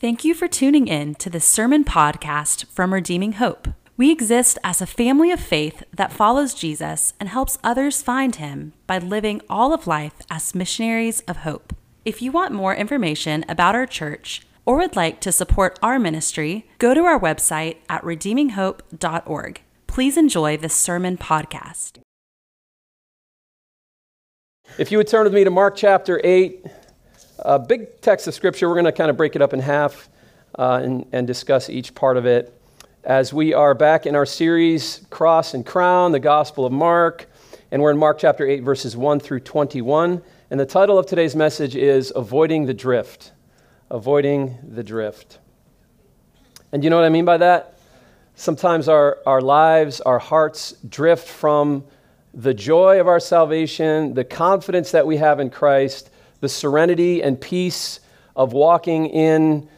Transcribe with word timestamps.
Thank 0.00 0.24
you 0.24 0.32
for 0.32 0.48
tuning 0.48 0.88
in 0.88 1.14
to 1.16 1.28
the 1.28 1.40
Sermon 1.40 1.84
Podcast 1.84 2.64
from 2.68 2.94
Redeeming 2.94 3.32
Hope. 3.32 3.68
We 3.98 4.10
exist 4.10 4.56
as 4.64 4.80
a 4.80 4.86
family 4.86 5.30
of 5.30 5.40
faith 5.40 5.82
that 5.92 6.10
follows 6.10 6.54
Jesus 6.54 7.12
and 7.20 7.28
helps 7.28 7.58
others 7.62 8.00
find 8.00 8.36
him 8.36 8.72
by 8.86 8.96
living 8.96 9.42
all 9.50 9.74
of 9.74 9.86
life 9.86 10.14
as 10.30 10.54
missionaries 10.54 11.20
of 11.28 11.44
hope. 11.44 11.74
If 12.06 12.22
you 12.22 12.32
want 12.32 12.54
more 12.54 12.74
information 12.74 13.44
about 13.46 13.74
our 13.74 13.84
church 13.84 14.40
or 14.64 14.78
would 14.78 14.96
like 14.96 15.20
to 15.20 15.32
support 15.32 15.78
our 15.82 15.98
ministry, 15.98 16.66
go 16.78 16.94
to 16.94 17.02
our 17.02 17.20
website 17.20 17.76
at 17.90 18.02
redeeminghope.org. 18.02 19.60
Please 19.86 20.16
enjoy 20.16 20.56
this 20.56 20.72
sermon 20.72 21.18
podcast. 21.18 21.98
If 24.78 24.90
you 24.90 24.96
would 24.96 25.08
turn 25.08 25.24
with 25.24 25.34
me 25.34 25.44
to 25.44 25.50
Mark 25.50 25.76
chapter 25.76 26.22
8, 26.24 26.64
a 27.44 27.58
big 27.58 28.00
text 28.00 28.26
of 28.26 28.34
scripture. 28.34 28.68
We're 28.68 28.74
going 28.74 28.84
to 28.86 28.92
kind 28.92 29.10
of 29.10 29.16
break 29.16 29.36
it 29.36 29.42
up 29.42 29.52
in 29.52 29.60
half 29.60 30.08
uh, 30.58 30.80
and, 30.82 31.06
and 31.12 31.26
discuss 31.26 31.70
each 31.70 31.94
part 31.94 32.16
of 32.16 32.26
it 32.26 32.54
as 33.04 33.32
we 33.32 33.54
are 33.54 33.74
back 33.74 34.04
in 34.04 34.14
our 34.14 34.26
series, 34.26 35.06
Cross 35.10 35.54
and 35.54 35.64
Crown, 35.64 36.12
the 36.12 36.20
Gospel 36.20 36.66
of 36.66 36.72
Mark. 36.72 37.30
And 37.70 37.80
we're 37.80 37.90
in 37.90 37.98
Mark 37.98 38.18
chapter 38.18 38.46
8, 38.46 38.60
verses 38.60 38.96
1 38.96 39.20
through 39.20 39.40
21. 39.40 40.22
And 40.50 40.60
the 40.60 40.66
title 40.66 40.98
of 40.98 41.06
today's 41.06 41.34
message 41.34 41.76
is 41.76 42.12
Avoiding 42.14 42.66
the 42.66 42.74
Drift. 42.74 43.32
Avoiding 43.90 44.58
the 44.62 44.82
Drift. 44.82 45.38
And 46.72 46.84
you 46.84 46.90
know 46.90 46.96
what 46.96 47.04
I 47.04 47.10
mean 47.10 47.24
by 47.24 47.38
that? 47.38 47.78
Sometimes 48.34 48.88
our, 48.88 49.18
our 49.26 49.40
lives, 49.40 50.00
our 50.00 50.18
hearts 50.18 50.72
drift 50.88 51.28
from 51.28 51.84
the 52.34 52.54
joy 52.54 53.00
of 53.00 53.08
our 53.08 53.20
salvation, 53.20 54.14
the 54.14 54.24
confidence 54.24 54.90
that 54.92 55.06
we 55.06 55.16
have 55.16 55.40
in 55.40 55.50
Christ, 55.50 56.10
the 56.40 56.48
serenity 56.48 57.22
and 57.22 57.40
peace 57.40 58.00
of 58.34 58.52
walking 58.52 59.06
in, 59.06 59.68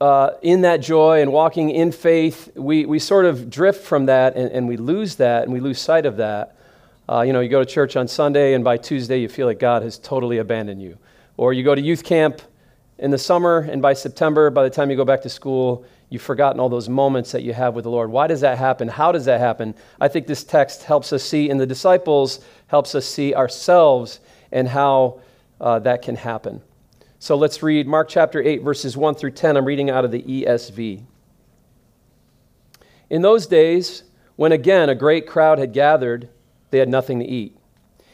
uh, 0.00 0.30
in 0.42 0.62
that 0.62 0.78
joy 0.78 1.20
and 1.20 1.32
walking 1.32 1.70
in 1.70 1.92
faith, 1.92 2.50
we, 2.56 2.86
we 2.86 2.98
sort 2.98 3.26
of 3.26 3.50
drift 3.50 3.84
from 3.84 4.06
that 4.06 4.36
and, 4.36 4.50
and 4.52 4.68
we 4.68 4.76
lose 4.76 5.16
that 5.16 5.44
and 5.44 5.52
we 5.52 5.60
lose 5.60 5.78
sight 5.78 6.06
of 6.06 6.16
that. 6.16 6.56
Uh, 7.08 7.22
you 7.22 7.32
know, 7.32 7.40
you 7.40 7.48
go 7.48 7.62
to 7.62 7.70
church 7.70 7.96
on 7.96 8.06
Sunday 8.06 8.54
and 8.54 8.62
by 8.62 8.76
Tuesday 8.76 9.20
you 9.20 9.28
feel 9.28 9.46
like 9.46 9.58
God 9.58 9.82
has 9.82 9.98
totally 9.98 10.38
abandoned 10.38 10.80
you. 10.80 10.96
Or 11.36 11.52
you 11.52 11.62
go 11.62 11.74
to 11.74 11.80
youth 11.80 12.04
camp 12.04 12.40
in 12.98 13.10
the 13.10 13.18
summer 13.18 13.60
and 13.70 13.82
by 13.82 13.94
September, 13.94 14.50
by 14.50 14.62
the 14.62 14.70
time 14.70 14.90
you 14.90 14.96
go 14.96 15.04
back 15.04 15.22
to 15.22 15.28
school, 15.28 15.84
you've 16.08 16.22
forgotten 16.22 16.60
all 16.60 16.68
those 16.68 16.88
moments 16.88 17.32
that 17.32 17.42
you 17.42 17.52
have 17.52 17.74
with 17.74 17.84
the 17.84 17.90
Lord. 17.90 18.10
Why 18.10 18.26
does 18.26 18.40
that 18.42 18.58
happen? 18.58 18.88
How 18.88 19.10
does 19.10 19.24
that 19.24 19.40
happen? 19.40 19.74
I 20.00 20.08
think 20.08 20.26
this 20.26 20.44
text 20.44 20.82
helps 20.82 21.12
us 21.12 21.22
see, 21.22 21.50
and 21.50 21.58
the 21.58 21.66
disciples 21.66 22.40
helps 22.66 22.94
us 22.94 23.06
see 23.06 23.34
ourselves 23.34 24.20
and 24.52 24.68
how 24.68 25.20
uh, 25.60 25.78
that 25.80 26.02
can 26.02 26.16
happen. 26.16 26.62
So 27.18 27.36
let's 27.36 27.62
read 27.62 27.86
Mark 27.86 28.08
chapter 28.08 28.42
8, 28.42 28.62
verses 28.62 28.96
1 28.96 29.14
through 29.14 29.32
10. 29.32 29.56
I'm 29.56 29.64
reading 29.64 29.90
out 29.90 30.04
of 30.04 30.10
the 30.10 30.22
ESV. 30.22 31.02
In 33.10 33.22
those 33.22 33.46
days, 33.46 34.04
when 34.36 34.52
again 34.52 34.88
a 34.88 34.94
great 34.94 35.26
crowd 35.26 35.58
had 35.58 35.72
gathered, 35.72 36.30
they 36.70 36.78
had 36.78 36.88
nothing 36.88 37.18
to 37.18 37.26
eat. 37.26 37.56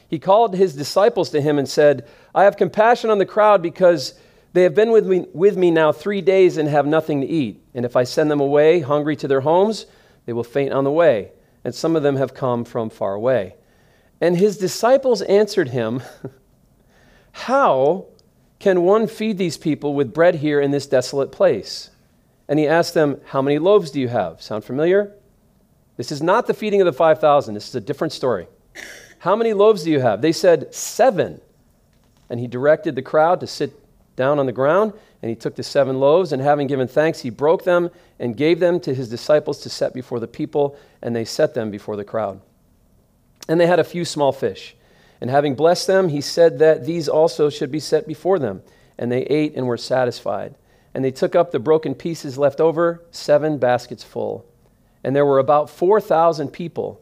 He 0.08 0.18
called 0.18 0.54
his 0.56 0.74
disciples 0.74 1.30
to 1.30 1.40
him 1.40 1.58
and 1.58 1.68
said, 1.68 2.08
I 2.34 2.44
have 2.44 2.56
compassion 2.56 3.10
on 3.10 3.18
the 3.18 3.26
crowd 3.26 3.62
because 3.62 4.14
they 4.52 4.62
have 4.62 4.74
been 4.74 4.90
with 4.90 5.06
me, 5.06 5.26
with 5.32 5.56
me 5.56 5.70
now 5.70 5.92
three 5.92 6.20
days 6.20 6.56
and 6.56 6.68
have 6.68 6.86
nothing 6.86 7.20
to 7.20 7.26
eat. 7.26 7.62
And 7.74 7.84
if 7.84 7.94
I 7.94 8.04
send 8.04 8.30
them 8.30 8.40
away 8.40 8.80
hungry 8.80 9.14
to 9.16 9.28
their 9.28 9.42
homes, 9.42 9.86
they 10.24 10.32
will 10.32 10.44
faint 10.44 10.72
on 10.72 10.84
the 10.84 10.90
way. 10.90 11.32
And 11.64 11.74
some 11.74 11.94
of 11.94 12.02
them 12.02 12.16
have 12.16 12.34
come 12.34 12.64
from 12.64 12.90
far 12.90 13.14
away. 13.14 13.54
And 14.20 14.36
his 14.36 14.56
disciples 14.56 15.22
answered 15.22 15.68
him, 15.68 16.02
How 17.36 18.06
can 18.58 18.82
one 18.82 19.06
feed 19.06 19.36
these 19.36 19.58
people 19.58 19.92
with 19.92 20.14
bread 20.14 20.36
here 20.36 20.58
in 20.58 20.70
this 20.70 20.86
desolate 20.86 21.30
place? 21.30 21.90
And 22.48 22.58
he 22.58 22.66
asked 22.66 22.94
them, 22.94 23.20
How 23.26 23.42
many 23.42 23.58
loaves 23.58 23.90
do 23.90 24.00
you 24.00 24.08
have? 24.08 24.40
Sound 24.40 24.64
familiar? 24.64 25.12
This 25.98 26.10
is 26.10 26.22
not 26.22 26.46
the 26.46 26.54
feeding 26.54 26.80
of 26.80 26.86
the 26.86 26.94
5,000. 26.94 27.52
This 27.52 27.68
is 27.68 27.74
a 27.74 27.80
different 27.80 28.14
story. 28.14 28.48
How 29.18 29.36
many 29.36 29.52
loaves 29.52 29.84
do 29.84 29.90
you 29.90 30.00
have? 30.00 30.22
They 30.22 30.32
said, 30.32 30.74
Seven. 30.74 31.42
And 32.30 32.40
he 32.40 32.46
directed 32.46 32.94
the 32.94 33.02
crowd 33.02 33.40
to 33.40 33.46
sit 33.46 33.78
down 34.16 34.38
on 34.38 34.46
the 34.46 34.52
ground, 34.52 34.94
and 35.20 35.28
he 35.28 35.36
took 35.36 35.56
the 35.56 35.62
seven 35.62 36.00
loaves, 36.00 36.32
and 36.32 36.40
having 36.40 36.66
given 36.66 36.88
thanks, 36.88 37.20
he 37.20 37.30
broke 37.30 37.64
them 37.64 37.90
and 38.18 38.34
gave 38.34 38.60
them 38.60 38.80
to 38.80 38.94
his 38.94 39.10
disciples 39.10 39.60
to 39.60 39.68
set 39.68 39.92
before 39.92 40.20
the 40.20 40.26
people, 40.26 40.76
and 41.02 41.14
they 41.14 41.24
set 41.24 41.52
them 41.52 41.70
before 41.70 41.96
the 41.96 42.04
crowd. 42.04 42.40
And 43.46 43.60
they 43.60 43.66
had 43.66 43.78
a 43.78 43.84
few 43.84 44.06
small 44.06 44.32
fish. 44.32 44.74
And 45.20 45.30
having 45.30 45.54
blessed 45.54 45.86
them, 45.86 46.08
he 46.08 46.20
said 46.20 46.58
that 46.58 46.84
these 46.84 47.08
also 47.08 47.48
should 47.48 47.70
be 47.70 47.80
set 47.80 48.06
before 48.06 48.38
them. 48.38 48.62
And 48.98 49.10
they 49.10 49.22
ate 49.22 49.54
and 49.54 49.66
were 49.66 49.76
satisfied. 49.76 50.54
And 50.94 51.04
they 51.04 51.10
took 51.10 51.34
up 51.34 51.50
the 51.50 51.58
broken 51.58 51.94
pieces 51.94 52.38
left 52.38 52.60
over, 52.60 53.02
seven 53.10 53.58
baskets 53.58 54.02
full. 54.02 54.46
And 55.04 55.14
there 55.14 55.26
were 55.26 55.38
about 55.38 55.70
4,000 55.70 56.48
people. 56.48 57.00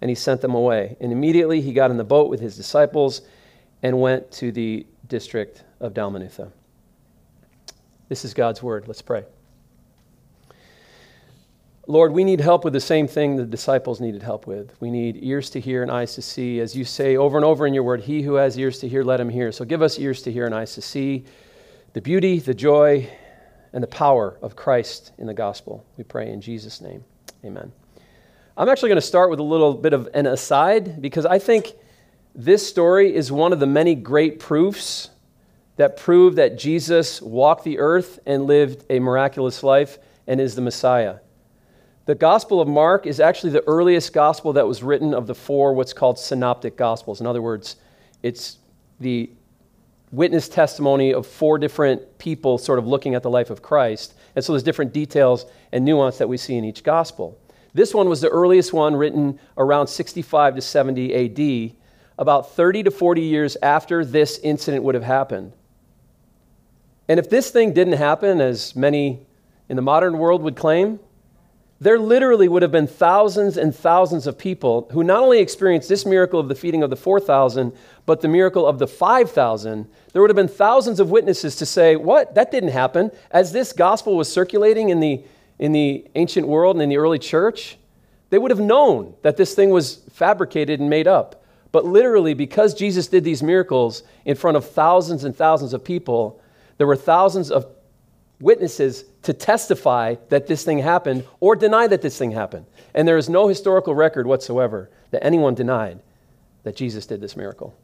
And 0.00 0.08
he 0.08 0.14
sent 0.14 0.40
them 0.40 0.54
away. 0.54 0.96
And 1.00 1.12
immediately 1.12 1.60
he 1.60 1.72
got 1.72 1.90
in 1.90 1.96
the 1.96 2.04
boat 2.04 2.30
with 2.30 2.40
his 2.40 2.56
disciples 2.56 3.22
and 3.82 4.00
went 4.00 4.30
to 4.32 4.52
the 4.52 4.86
district 5.08 5.64
of 5.80 5.94
Dalmanutha. 5.94 6.50
This 8.08 8.24
is 8.24 8.34
God's 8.34 8.62
word. 8.62 8.88
Let's 8.88 9.02
pray. 9.02 9.24
Lord, 11.90 12.12
we 12.12 12.22
need 12.22 12.40
help 12.40 12.62
with 12.62 12.72
the 12.72 12.80
same 12.80 13.08
thing 13.08 13.34
the 13.34 13.44
disciples 13.44 14.00
needed 14.00 14.22
help 14.22 14.46
with. 14.46 14.80
We 14.80 14.92
need 14.92 15.18
ears 15.24 15.50
to 15.50 15.60
hear 15.60 15.82
and 15.82 15.90
eyes 15.90 16.14
to 16.14 16.22
see. 16.22 16.60
As 16.60 16.76
you 16.76 16.84
say 16.84 17.16
over 17.16 17.36
and 17.36 17.44
over 17.44 17.66
in 17.66 17.74
your 17.74 17.82
word, 17.82 18.02
he 18.02 18.22
who 18.22 18.34
has 18.34 18.56
ears 18.56 18.78
to 18.78 18.88
hear, 18.88 19.02
let 19.02 19.20
him 19.20 19.28
hear. 19.28 19.50
So 19.50 19.64
give 19.64 19.82
us 19.82 19.98
ears 19.98 20.22
to 20.22 20.30
hear 20.30 20.46
and 20.46 20.54
eyes 20.54 20.76
to 20.76 20.82
see 20.82 21.24
the 21.92 22.00
beauty, 22.00 22.38
the 22.38 22.54
joy, 22.54 23.10
and 23.72 23.82
the 23.82 23.88
power 23.88 24.38
of 24.40 24.54
Christ 24.54 25.10
in 25.18 25.26
the 25.26 25.34
gospel. 25.34 25.84
We 25.96 26.04
pray 26.04 26.30
in 26.30 26.40
Jesus' 26.40 26.80
name. 26.80 27.02
Amen. 27.44 27.72
I'm 28.56 28.68
actually 28.68 28.90
going 28.90 29.00
to 29.00 29.02
start 29.02 29.28
with 29.28 29.40
a 29.40 29.42
little 29.42 29.74
bit 29.74 29.92
of 29.92 30.08
an 30.14 30.26
aside 30.26 31.02
because 31.02 31.26
I 31.26 31.40
think 31.40 31.72
this 32.36 32.64
story 32.64 33.12
is 33.12 33.32
one 33.32 33.52
of 33.52 33.58
the 33.58 33.66
many 33.66 33.96
great 33.96 34.38
proofs 34.38 35.10
that 35.74 35.96
prove 35.96 36.36
that 36.36 36.56
Jesus 36.56 37.20
walked 37.20 37.64
the 37.64 37.80
earth 37.80 38.20
and 38.26 38.44
lived 38.44 38.84
a 38.88 39.00
miraculous 39.00 39.64
life 39.64 39.98
and 40.28 40.40
is 40.40 40.54
the 40.54 40.62
Messiah. 40.62 41.16
The 42.10 42.16
Gospel 42.16 42.60
of 42.60 42.66
Mark 42.66 43.06
is 43.06 43.20
actually 43.20 43.52
the 43.52 43.62
earliest 43.68 44.12
gospel 44.12 44.54
that 44.54 44.66
was 44.66 44.82
written 44.82 45.14
of 45.14 45.28
the 45.28 45.34
four 45.36 45.74
what's 45.74 45.92
called 45.92 46.18
synoptic 46.18 46.76
gospels. 46.76 47.20
In 47.20 47.26
other 47.28 47.40
words, 47.40 47.76
it's 48.20 48.58
the 48.98 49.30
witness 50.10 50.48
testimony 50.48 51.14
of 51.14 51.24
four 51.24 51.56
different 51.56 52.18
people 52.18 52.58
sort 52.58 52.80
of 52.80 52.86
looking 52.88 53.14
at 53.14 53.22
the 53.22 53.30
life 53.30 53.48
of 53.48 53.62
Christ. 53.62 54.14
And 54.34 54.44
so 54.44 54.52
there's 54.52 54.64
different 54.64 54.92
details 54.92 55.46
and 55.70 55.84
nuance 55.84 56.18
that 56.18 56.28
we 56.28 56.36
see 56.36 56.56
in 56.56 56.64
each 56.64 56.82
gospel. 56.82 57.38
This 57.74 57.94
one 57.94 58.08
was 58.08 58.20
the 58.20 58.28
earliest 58.28 58.72
one 58.72 58.96
written 58.96 59.38
around 59.56 59.86
65 59.86 60.56
to 60.56 60.60
70 60.60 61.14
AD, 61.14 61.76
about 62.18 62.50
30 62.56 62.82
to 62.82 62.90
40 62.90 63.20
years 63.20 63.56
after 63.62 64.04
this 64.04 64.40
incident 64.40 64.82
would 64.82 64.96
have 64.96 65.04
happened. 65.04 65.52
And 67.06 67.20
if 67.20 67.30
this 67.30 67.52
thing 67.52 67.72
didn't 67.72 67.98
happen, 67.98 68.40
as 68.40 68.74
many 68.74 69.24
in 69.68 69.76
the 69.76 69.82
modern 69.82 70.18
world 70.18 70.42
would 70.42 70.56
claim, 70.56 70.98
there 71.80 71.98
literally 71.98 72.46
would 72.46 72.60
have 72.60 72.70
been 72.70 72.86
thousands 72.86 73.56
and 73.56 73.74
thousands 73.74 74.26
of 74.26 74.36
people 74.36 74.86
who 74.92 75.02
not 75.02 75.22
only 75.22 75.38
experienced 75.38 75.88
this 75.88 76.04
miracle 76.04 76.38
of 76.38 76.48
the 76.48 76.54
feeding 76.54 76.82
of 76.82 76.90
the 76.90 76.96
4,000, 76.96 77.72
but 78.04 78.20
the 78.20 78.28
miracle 78.28 78.66
of 78.66 78.78
the 78.78 78.86
5,000. 78.86 79.86
There 80.12 80.20
would 80.20 80.30
have 80.30 80.36
been 80.36 80.46
thousands 80.46 81.00
of 81.00 81.10
witnesses 81.10 81.56
to 81.56 81.64
say, 81.64 81.96
What? 81.96 82.34
That 82.34 82.50
didn't 82.50 82.70
happen. 82.70 83.10
As 83.30 83.52
this 83.52 83.72
gospel 83.72 84.14
was 84.16 84.30
circulating 84.30 84.90
in 84.90 85.00
the, 85.00 85.24
in 85.58 85.72
the 85.72 86.06
ancient 86.16 86.46
world 86.46 86.76
and 86.76 86.82
in 86.82 86.90
the 86.90 86.98
early 86.98 87.18
church, 87.18 87.78
they 88.28 88.38
would 88.38 88.50
have 88.50 88.60
known 88.60 89.14
that 89.22 89.38
this 89.38 89.54
thing 89.54 89.70
was 89.70 90.02
fabricated 90.12 90.80
and 90.80 90.90
made 90.90 91.08
up. 91.08 91.44
But 91.72 91.86
literally, 91.86 92.34
because 92.34 92.74
Jesus 92.74 93.06
did 93.06 93.24
these 93.24 93.42
miracles 93.42 94.02
in 94.26 94.36
front 94.36 94.58
of 94.58 94.68
thousands 94.68 95.24
and 95.24 95.34
thousands 95.34 95.72
of 95.72 95.82
people, 95.82 96.42
there 96.76 96.86
were 96.86 96.96
thousands 96.96 97.50
of 97.50 97.66
witnesses 98.40 99.04
to 99.22 99.32
testify 99.32 100.16
that 100.30 100.46
this 100.46 100.64
thing 100.64 100.78
happened 100.78 101.24
or 101.40 101.54
deny 101.54 101.86
that 101.86 102.02
this 102.02 102.18
thing 102.18 102.30
happened. 102.32 102.66
And 102.94 103.06
there 103.06 103.18
is 103.18 103.28
no 103.28 103.48
historical 103.48 103.94
record 103.94 104.26
whatsoever 104.26 104.90
that 105.10 105.24
anyone 105.24 105.54
denied 105.54 106.00
that 106.62 106.76
Jesus 106.76 107.06
did 107.06 107.20
this 107.20 107.36
miracle. 107.36 107.74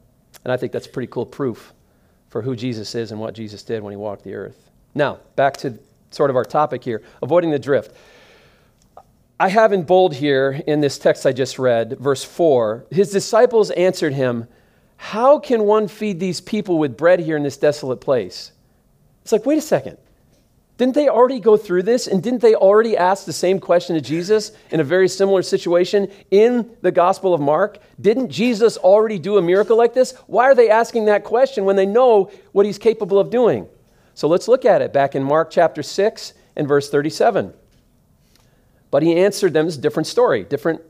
And 0.45 0.53
I 0.53 0.57
think 0.57 0.73
that's 0.73 0.87
pretty 0.87 1.09
cool 1.09 1.27
proof 1.27 1.73
for 2.29 2.43
who 2.43 2.57
Jesus 2.57 2.95
is 2.95 3.13
and 3.13 3.21
what 3.21 3.35
Jesus 3.35 3.63
did 3.63 3.83
when 3.83 3.93
he 3.93 3.97
walked 3.97 4.25
the 4.25 4.35
earth. 4.35 4.71
Now, 4.95 5.21
back 5.37 5.57
to 5.59 5.79
sort 6.11 6.31
of 6.31 6.37
our 6.37 6.45
topic 6.45 6.83
here 6.83 7.03
avoiding 7.23 7.51
the 7.51 7.59
drift. 7.59 7.95
I 9.39 9.49
have 9.49 9.73
in 9.73 9.83
bold 9.83 10.15
here 10.15 10.63
in 10.67 10.81
this 10.81 10.99
text 10.99 11.27
I 11.27 11.33
just 11.33 11.59
read, 11.59 11.99
verse 11.99 12.25
4, 12.25 12.87
his 12.91 13.11
disciples 13.11 13.71
answered 13.73 14.15
him, 14.15 14.49
How 14.97 15.39
can 15.39 15.65
one 15.65 15.89
feed 15.89 16.19
these 16.19 16.41
people 16.41 16.79
with 16.79 16.97
bread 16.97 17.21
here 17.21 17.37
in 17.37 17.43
this 17.43 17.59
desolate 17.59 18.01
place? 18.01 18.53
It's 19.23 19.33
like, 19.33 19.45
wait 19.45 19.59
a 19.59 19.63
second. 19.63 19.99
Didn't 20.79 20.95
they 20.95 21.09
already 21.09 21.41
go 21.41 21.57
through 21.57 21.85
this? 21.85 22.07
And 22.07 22.23
didn't 22.23 22.43
they 22.43 22.55
already 22.55 22.97
ask 22.97 23.25
the 23.25 23.33
same 23.33 23.59
question 23.61 23.95
to 23.95 24.03
Jesus 24.03 24.53
in 24.71 24.81
a 24.81 24.85
very 24.85 25.09
similar 25.09 25.43
situation 25.43 26.11
in 26.31 26.77
the 26.83 26.93
Gospel 26.93 27.33
of 27.33 27.41
Mark? 27.41 27.79
Didn't 27.99 28.29
Jesus 28.29 28.77
already 28.77 29.19
do 29.19 29.39
a 29.39 29.43
miracle 29.43 29.79
like 29.79 29.95
this? 29.95 30.13
Why 30.27 30.45
are 30.45 30.55
they 30.55 30.69
asking 30.69 31.07
that 31.07 31.25
question 31.25 31.65
when 31.65 31.77
they 31.77 31.87
know 31.87 32.31
what 32.53 32.67
he's 32.67 32.79
capable 32.79 33.19
of 33.19 33.31
doing? 33.31 33.67
So 34.15 34.29
let's 34.29 34.49
look 34.49 34.67
at 34.67 34.83
it 34.83 34.93
back 34.93 35.15
in 35.15 35.23
Mark 35.23 35.51
chapter 35.51 35.83
6 35.83 36.35
and 36.57 36.69
verse 36.69 36.91
37. 36.91 37.55
But 38.91 39.03
he 39.03 39.17
answered 39.17 39.55
them, 39.55 39.67
it's 39.67 39.77
a 39.77 39.81
different 39.81 40.07
story, 40.07 40.45
different, 40.45 40.83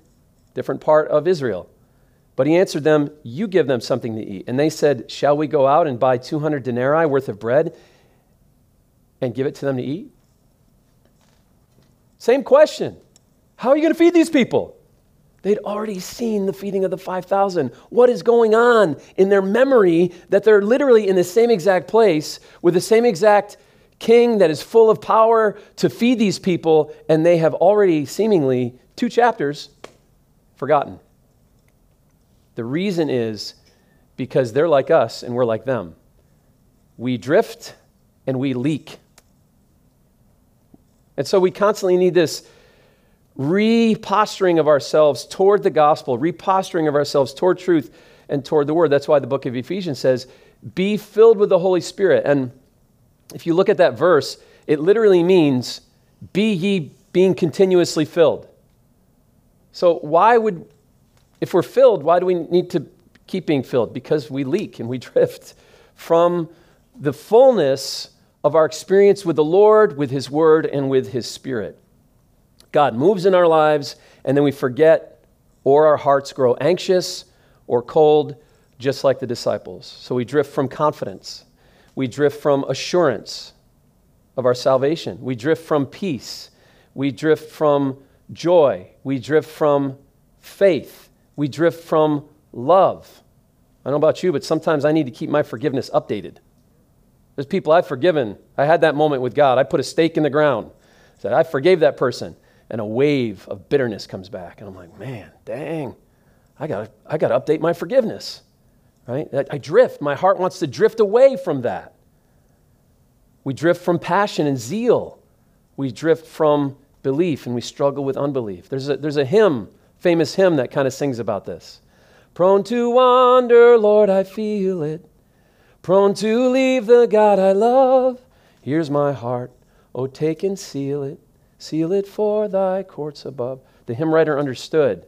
different 0.54 0.80
part 0.80 1.08
of 1.08 1.28
Israel. 1.28 1.68
But 2.34 2.46
he 2.46 2.56
answered 2.56 2.84
them, 2.84 3.10
You 3.22 3.48
give 3.48 3.66
them 3.66 3.80
something 3.80 4.14
to 4.16 4.22
eat. 4.22 4.44
And 4.46 4.58
they 4.58 4.68
said, 4.68 5.10
Shall 5.10 5.36
we 5.36 5.46
go 5.46 5.66
out 5.66 5.86
and 5.86 5.98
buy 5.98 6.18
200 6.18 6.62
denarii 6.62 7.06
worth 7.06 7.28
of 7.28 7.40
bread 7.40 7.74
and 9.20 9.34
give 9.34 9.46
it 9.46 9.54
to 9.56 9.64
them 9.64 9.76
to 9.76 9.82
eat? 9.82 10.10
Same 12.18 12.42
question. 12.42 12.96
How 13.56 13.70
are 13.70 13.76
you 13.76 13.82
going 13.82 13.94
to 13.94 13.98
feed 13.98 14.14
these 14.14 14.30
people? 14.30 14.76
They'd 15.42 15.58
already 15.58 16.00
seen 16.00 16.46
the 16.46 16.52
feeding 16.52 16.84
of 16.84 16.90
the 16.90 16.98
5,000. 16.98 17.68
What 17.90 18.10
is 18.10 18.22
going 18.22 18.54
on 18.54 18.96
in 19.16 19.28
their 19.28 19.42
memory 19.42 20.12
that 20.28 20.42
they're 20.42 20.62
literally 20.62 21.06
in 21.08 21.14
the 21.14 21.24
same 21.24 21.50
exact 21.50 21.88
place 21.88 22.40
with 22.62 22.74
the 22.74 22.80
same 22.80 23.04
exact 23.04 23.56
king 23.98 24.38
that 24.38 24.50
is 24.50 24.60
full 24.62 24.90
of 24.90 25.00
power 25.00 25.58
to 25.76 25.88
feed 25.88 26.19
these 26.19 26.38
people, 26.38 26.92
and 27.08 27.24
they 27.24 27.38
have 27.38 27.54
already 27.54 28.04
seemingly, 28.04 28.78
two 28.96 29.08
chapters, 29.08 29.70
forgotten? 30.56 30.98
The 32.56 32.64
reason 32.64 33.08
is 33.08 33.54
because 34.16 34.52
they're 34.52 34.69
like 34.69 34.90
us 34.90 35.22
and 35.22 35.34
we're 35.34 35.44
like 35.44 35.64
them. 35.64 35.94
We 36.96 37.19
drift 37.19 37.74
and 38.26 38.38
we 38.38 38.54
leak. 38.54 38.98
And 41.16 41.26
so 41.26 41.40
we 41.40 41.50
constantly 41.50 41.96
need 41.96 42.14
this 42.14 42.46
reposturing 43.38 44.58
of 44.58 44.68
ourselves 44.68 45.24
toward 45.26 45.62
the 45.62 45.70
gospel, 45.70 46.18
reposturing 46.18 46.88
of 46.88 46.94
ourselves 46.94 47.34
toward 47.34 47.58
truth 47.58 47.94
and 48.28 48.44
toward 48.44 48.66
the 48.66 48.74
word. 48.74 48.90
That's 48.90 49.08
why 49.08 49.18
the 49.18 49.26
book 49.26 49.46
of 49.46 49.54
Ephesians 49.56 49.98
says, 49.98 50.26
Be 50.74 50.96
filled 50.96 51.38
with 51.38 51.48
the 51.48 51.58
Holy 51.58 51.80
Spirit. 51.80 52.24
And 52.24 52.50
if 53.34 53.46
you 53.46 53.54
look 53.54 53.68
at 53.68 53.76
that 53.78 53.96
verse, 53.96 54.38
it 54.66 54.80
literally 54.80 55.22
means, 55.22 55.82
Be 56.32 56.52
ye 56.52 56.92
being 57.12 57.34
continuously 57.34 58.04
filled. 58.04 58.48
So, 59.72 59.98
why 59.98 60.38
would, 60.38 60.66
if 61.40 61.52
we're 61.52 61.62
filled, 61.62 62.02
why 62.02 62.19
do 62.19 62.26
we 62.26 62.34
need 62.34 62.70
to 62.70 62.86
keep 63.26 63.46
being 63.46 63.62
filled? 63.62 63.92
Because 63.92 64.30
we 64.30 64.44
leak 64.44 64.80
and 64.80 64.88
we 64.88 64.98
drift 65.12 65.54
from 65.94 66.48
the 66.98 67.12
fullness 67.12 68.10
of 68.46 68.54
our 68.54 68.64
experience 68.64 69.25
with 69.25 69.34
the 69.34 69.43
Lord, 69.43 69.96
with 69.96 70.12
His 70.12 70.31
Word, 70.31 70.66
and 70.66 70.88
with 70.88 71.10
His 71.10 71.28
Spirit. 71.28 71.81
God 72.70 72.94
moves 72.94 73.26
in 73.26 73.34
our 73.34 73.48
lives, 73.48 73.96
and 74.25 74.37
then 74.37 74.44
we 74.44 74.52
forget, 74.52 75.25
or 75.64 75.88
our 75.88 75.96
hearts 75.96 76.32
grow 76.32 76.54
anxious 76.54 77.25
or 77.66 77.82
cold, 77.82 78.37
just 78.78 79.02
like 79.02 79.19
the 79.19 79.26
disciples. 79.26 79.84
So 79.84 80.14
we 80.14 80.25
drift 80.25 80.54
from 80.54 80.69
confidence, 80.69 81.44
we 81.96 82.06
drift 82.06 82.40
from 82.40 82.62
assurance 82.69 83.52
of 84.37 84.46
our 84.46 84.54
salvation, 84.54 85.20
we 85.20 85.34
drift 85.34 85.66
from 85.66 85.84
peace, 85.84 86.50
we 86.94 87.10
drift 87.10 87.50
from 87.50 87.98
joy, 88.32 88.87
we 89.02 89.19
drift 89.19 89.50
from 89.50 89.98
faith, 90.38 91.08
we 91.34 91.48
drift 91.48 91.82
from 91.82 92.25
love. 92.52 93.22
I 93.84 93.90
don't 93.90 94.00
know 94.00 94.06
about 94.06 94.22
you, 94.22 94.31
but 94.31 94.44
sometimes 94.44 94.84
I 94.84 94.93
need 94.93 95.06
to 95.06 95.12
keep 95.12 95.31
my 95.31 95.43
forgiveness 95.43 95.90
updated. 95.93 96.37
There's 97.36 97.46
people 97.46 97.72
I've 97.72 97.86
forgiven. 97.86 98.36
I 98.56 98.64
had 98.64 98.80
that 98.80 98.94
moment 98.94 99.22
with 99.22 99.34
God. 99.34 99.58
I 99.58 99.62
put 99.62 99.78
a 99.78 99.84
stake 99.84 100.16
in 100.16 100.22
the 100.22 100.30
ground. 100.30 100.70
Said, 101.18 101.32
I 101.32 101.42
forgave 101.42 101.80
that 101.80 101.96
person 101.96 102.34
and 102.70 102.80
a 102.80 102.84
wave 102.84 103.46
of 103.48 103.68
bitterness 103.68 104.06
comes 104.06 104.28
back. 104.28 104.60
And 104.60 104.68
I'm 104.68 104.74
like, 104.74 104.98
man, 104.98 105.30
dang, 105.44 105.94
I 106.58 106.66
got 106.66 106.90
I 107.06 107.18
gotta 107.18 107.38
update 107.38 107.60
my 107.60 107.72
forgiveness, 107.72 108.42
right? 109.06 109.28
I, 109.32 109.44
I 109.52 109.58
drift. 109.58 110.00
My 110.00 110.14
heart 110.14 110.38
wants 110.38 110.58
to 110.60 110.66
drift 110.66 111.00
away 111.00 111.36
from 111.36 111.62
that. 111.62 111.94
We 113.44 113.54
drift 113.54 113.84
from 113.84 113.98
passion 113.98 114.46
and 114.46 114.58
zeal. 114.58 115.20
We 115.76 115.92
drift 115.92 116.26
from 116.26 116.76
belief 117.02 117.46
and 117.46 117.54
we 117.54 117.60
struggle 117.60 118.04
with 118.04 118.16
unbelief. 118.16 118.68
There's 118.68 118.88
a, 118.88 118.96
there's 118.96 119.18
a 119.18 119.24
hymn, 119.24 119.68
famous 119.98 120.34
hymn 120.34 120.56
that 120.56 120.70
kind 120.70 120.88
of 120.88 120.94
sings 120.94 121.18
about 121.18 121.44
this. 121.44 121.80
Prone 122.34 122.64
to 122.64 122.90
wander, 122.90 123.78
Lord, 123.78 124.10
I 124.10 124.24
feel 124.24 124.82
it. 124.82 125.04
Prone 125.86 126.14
to 126.14 126.48
leave 126.48 126.86
the 126.86 127.06
God 127.06 127.38
I 127.38 127.52
love. 127.52 128.20
Here's 128.60 128.90
my 128.90 129.12
heart. 129.12 129.52
Oh, 129.94 130.08
take 130.08 130.42
and 130.42 130.58
seal 130.58 131.04
it. 131.04 131.20
Seal 131.58 131.92
it 131.92 132.08
for 132.08 132.48
thy 132.48 132.82
courts 132.82 133.24
above. 133.24 133.60
The 133.86 133.94
hymn 133.94 134.12
writer 134.12 134.36
understood. 134.36 135.06